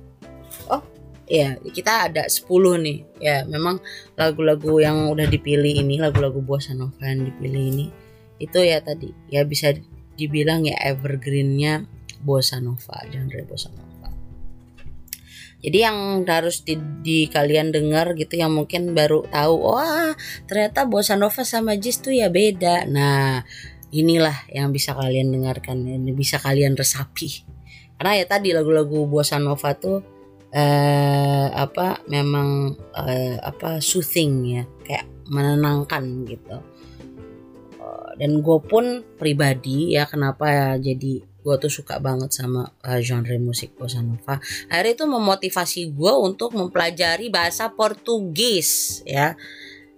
Oh 0.71 0.80
ya 1.28 1.60
kita 1.60 2.08
ada 2.08 2.23
10 2.23 2.47
nih. 2.80 2.99
Ya 3.19 3.43
memang 3.43 3.84
lagu-lagu 4.15 4.80
yang 4.80 5.12
udah 5.12 5.28
dipilih 5.28 5.84
ini 5.84 5.99
lagu-lagu 5.99 6.39
bossa 6.39 6.71
nova 6.71 7.04
yang 7.04 7.28
dipilih 7.28 7.63
ini 7.75 8.05
itu 8.41 8.60
ya 8.60 8.84
tadi 8.84 9.15
ya 9.32 9.48
bisa 9.48 9.71
dibilang 10.15 10.67
ya 10.67 10.76
evergreennya 10.84 11.88
bossa 12.24 12.60
nova 12.60 13.04
genre 13.12 13.41
bossa 13.48 13.71
nova 13.71 13.86
jadi 15.65 15.89
yang 15.89 16.30
harus 16.30 16.62
di, 16.62 16.78
di 17.02 17.26
kalian 17.26 17.74
dengar 17.74 18.13
gitu 18.13 18.38
yang 18.38 18.54
mungkin 18.54 18.93
baru 18.93 19.26
tahu 19.26 19.65
wah 19.65 20.13
ternyata 20.45 20.86
bossa 20.86 21.17
nova 21.17 21.41
sama 21.41 21.74
jazz 21.74 22.06
tuh 22.06 22.13
ya 22.13 22.30
beda. 22.30 22.86
Nah 22.86 23.41
inilah 23.89 24.45
yang 24.54 24.69
bisa 24.69 24.93
kalian 24.93 25.34
dengarkan 25.34 25.82
ini 25.89 26.13
bisa 26.13 26.38
kalian 26.38 26.78
resapi. 26.78 27.41
Karena 27.98 28.13
ya 28.13 28.26
tadi 28.30 28.54
lagu-lagu 28.54 29.10
bossa 29.10 29.41
nova 29.41 29.74
tuh 29.74 30.06
eh, 30.54 31.48
apa 31.50 32.06
memang 32.13 32.78
eh, 33.02 33.41
apa 33.41 33.82
soothing 33.82 34.34
ya 34.45 34.63
kayak 34.86 35.10
menenangkan 35.34 36.30
gitu 36.30 36.62
dan 38.15 38.39
gue 38.39 38.60
pun 38.63 39.04
pribadi 39.19 39.95
ya 39.95 40.08
kenapa 40.08 40.47
ya 40.47 40.69
jadi 40.80 41.23
gue 41.45 41.56
tuh 41.62 41.69
suka 41.69 42.01
banget 42.01 42.34
sama 42.34 42.73
uh, 42.82 42.99
genre 43.06 43.38
musik 43.38 43.78
bossa 43.78 44.01
nova. 44.01 44.41
Akhirnya 44.65 44.97
itu 44.97 45.06
memotivasi 45.06 45.93
gue 45.93 46.13
untuk 46.17 46.58
mempelajari 46.58 47.30
bahasa 47.30 47.69
Portugis 47.69 49.01
ya. 49.06 49.38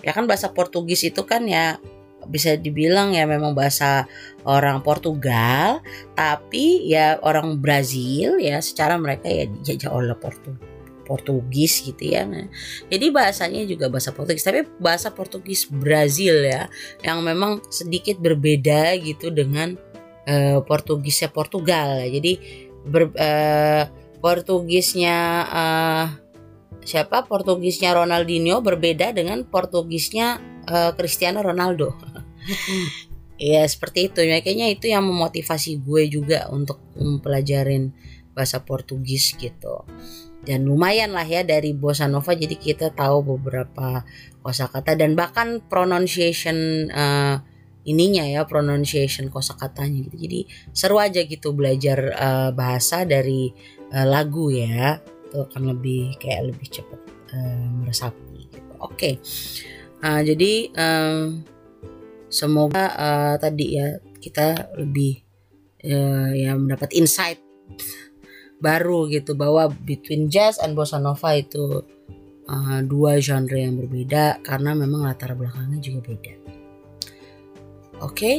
Ya 0.04 0.12
kan 0.12 0.28
bahasa 0.28 0.52
Portugis 0.52 1.08
itu 1.08 1.24
kan 1.24 1.48
ya 1.48 1.80
bisa 2.28 2.60
dibilang 2.60 3.16
ya 3.16 3.24
memang 3.24 3.56
bahasa 3.56 4.04
orang 4.44 4.84
Portugal, 4.84 5.80
tapi 6.12 6.84
ya 6.84 7.16
orang 7.24 7.64
Brazil 7.64 8.36
ya 8.44 8.60
secara 8.60 9.00
mereka 9.00 9.32
ya 9.32 9.48
dijajah 9.48 9.96
oleh 9.96 10.20
Portu 10.20 10.77
Portugis 11.08 11.80
gitu 11.80 12.04
ya. 12.04 12.28
Nah, 12.28 12.52
jadi 12.92 13.08
bahasanya 13.16 13.64
juga 13.64 13.88
bahasa 13.88 14.12
Portugis, 14.12 14.44
tapi 14.44 14.68
bahasa 14.84 15.16
Portugis 15.16 15.64
Brazil 15.72 16.44
ya 16.44 16.68
yang 17.00 17.24
memang 17.24 17.64
sedikit 17.72 18.20
berbeda 18.20 19.00
gitu 19.00 19.32
dengan 19.32 19.80
uh, 20.28 20.60
Portugisnya 20.68 21.32
Portugal. 21.32 22.04
Jadi 22.04 22.36
ber, 22.84 23.16
uh, 23.16 23.84
Portugisnya 24.20 25.18
uh, 25.48 26.06
siapa 26.84 27.24
Portugisnya 27.24 27.96
Ronaldinho 27.96 28.60
berbeda 28.60 29.16
dengan 29.16 29.48
Portugisnya 29.48 30.44
uh, 30.68 30.92
Cristiano 31.00 31.40
Ronaldo. 31.40 31.96
ya 33.38 33.62
seperti 33.70 34.10
itu 34.10 34.26
makanya 34.26 34.66
itu 34.66 34.90
yang 34.90 35.06
memotivasi 35.06 35.78
gue 35.86 36.10
juga 36.10 36.50
untuk 36.50 36.82
mempelajarin 36.98 37.94
bahasa 38.34 38.62
Portugis 38.66 39.34
gitu 39.38 39.86
dan 40.48 40.64
lumayan 40.64 41.12
lah 41.12 41.28
ya 41.28 41.44
dari 41.44 41.76
bossa 41.76 42.08
nova 42.08 42.32
jadi 42.32 42.56
kita 42.56 42.96
tahu 42.96 43.36
beberapa 43.36 44.08
kosakata 44.40 44.96
dan 44.96 45.12
bahkan 45.20 45.60
pronunciation 45.68 46.88
uh, 46.88 47.44
ininya 47.88 48.24
ya 48.28 48.44
pronunciation 48.44 49.32
kosakatanya 49.32 50.08
gitu. 50.08 50.16
Jadi 50.28 50.40
seru 50.76 51.00
aja 51.00 51.24
gitu 51.24 51.56
belajar 51.56 52.00
uh, 52.16 52.50
bahasa 52.56 53.04
dari 53.04 53.52
uh, 53.92 54.08
lagu 54.08 54.52
ya. 54.52 55.04
Itu 55.28 55.48
akan 55.52 55.76
lebih 55.76 56.16
kayak 56.20 56.56
lebih 56.56 56.68
cepat 56.68 57.00
uh, 57.36 57.68
meresapi 57.84 58.52
gitu. 58.52 58.72
Oke. 58.80 58.92
Okay. 58.96 59.14
uh, 60.04 60.24
jadi 60.24 60.54
um, 60.76 61.44
semoga 62.28 62.92
uh, 62.96 63.36
tadi 63.40 63.80
ya 63.80 64.00
kita 64.20 64.76
lebih 64.80 65.24
uh, 65.88 66.32
ya 66.36 66.56
mendapat 66.60 66.92
insight 66.92 67.40
baru 68.58 69.06
gitu 69.10 69.38
bahwa 69.38 69.70
between 69.86 70.30
jazz 70.30 70.58
and 70.58 70.74
bossa 70.74 70.98
nova 70.98 71.38
itu 71.38 71.86
uh, 72.50 72.80
dua 72.82 73.22
genre 73.22 73.58
yang 73.58 73.78
berbeda 73.78 74.42
karena 74.42 74.74
memang 74.74 75.06
latar 75.06 75.38
belakangnya 75.38 75.80
juga 75.82 76.14
beda. 76.14 76.34
Oke, 77.98 78.14
okay? 78.14 78.38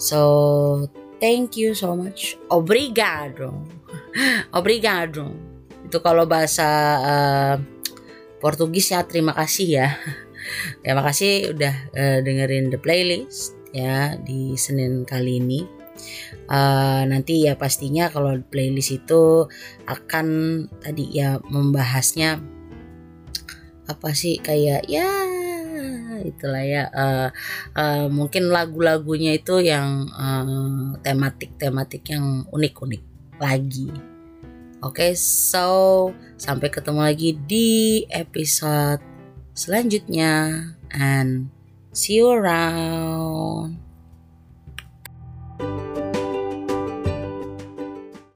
so 0.00 0.20
thank 1.20 1.56
you 1.56 1.76
so 1.76 1.92
much, 1.92 2.36
obrigado, 2.48 3.52
obrigado. 4.58 5.32
Itu 5.84 6.00
kalau 6.00 6.24
bahasa 6.24 6.68
uh, 7.00 7.56
Portugis 8.40 8.88
ya 8.92 9.04
terima 9.04 9.36
kasih 9.36 9.68
ya. 9.68 9.88
terima 10.80 11.04
kasih 11.04 11.52
udah 11.52 11.74
uh, 11.92 12.18
dengerin 12.24 12.72
the 12.72 12.80
playlist 12.80 13.56
ya 13.70 14.16
di 14.16 14.56
Senin 14.56 15.04
kali 15.04 15.38
ini 15.38 15.79
uh, 16.50 17.02
nanti 17.06 17.46
ya 17.46 17.56
pastinya 17.56 18.10
kalau 18.12 18.38
playlist 18.48 18.94
itu 18.94 19.48
akan 19.86 20.26
tadi 20.80 21.10
ya 21.14 21.38
membahasnya 21.48 22.40
apa 23.90 24.14
sih 24.14 24.38
kayak 24.38 24.86
ya 24.86 25.08
itulah 26.22 26.62
ya 26.62 26.84
uh, 26.92 27.28
uh, 27.74 28.06
mungkin 28.12 28.52
lagu-lagunya 28.52 29.40
itu 29.40 29.64
yang 29.64 30.06
uh, 30.12 30.94
tematik-tematik 31.00 32.04
yang 32.12 32.44
unik-unik 32.52 33.02
lagi. 33.40 33.88
Oke, 34.80 35.12
okay, 35.12 35.12
so 35.12 36.08
sampai 36.40 36.72
ketemu 36.72 37.00
lagi 37.04 37.30
di 37.36 38.04
episode 38.08 39.00
selanjutnya 39.52 40.64
and 40.92 41.52
see 41.92 42.16
you 42.16 42.32
around. 42.32 43.89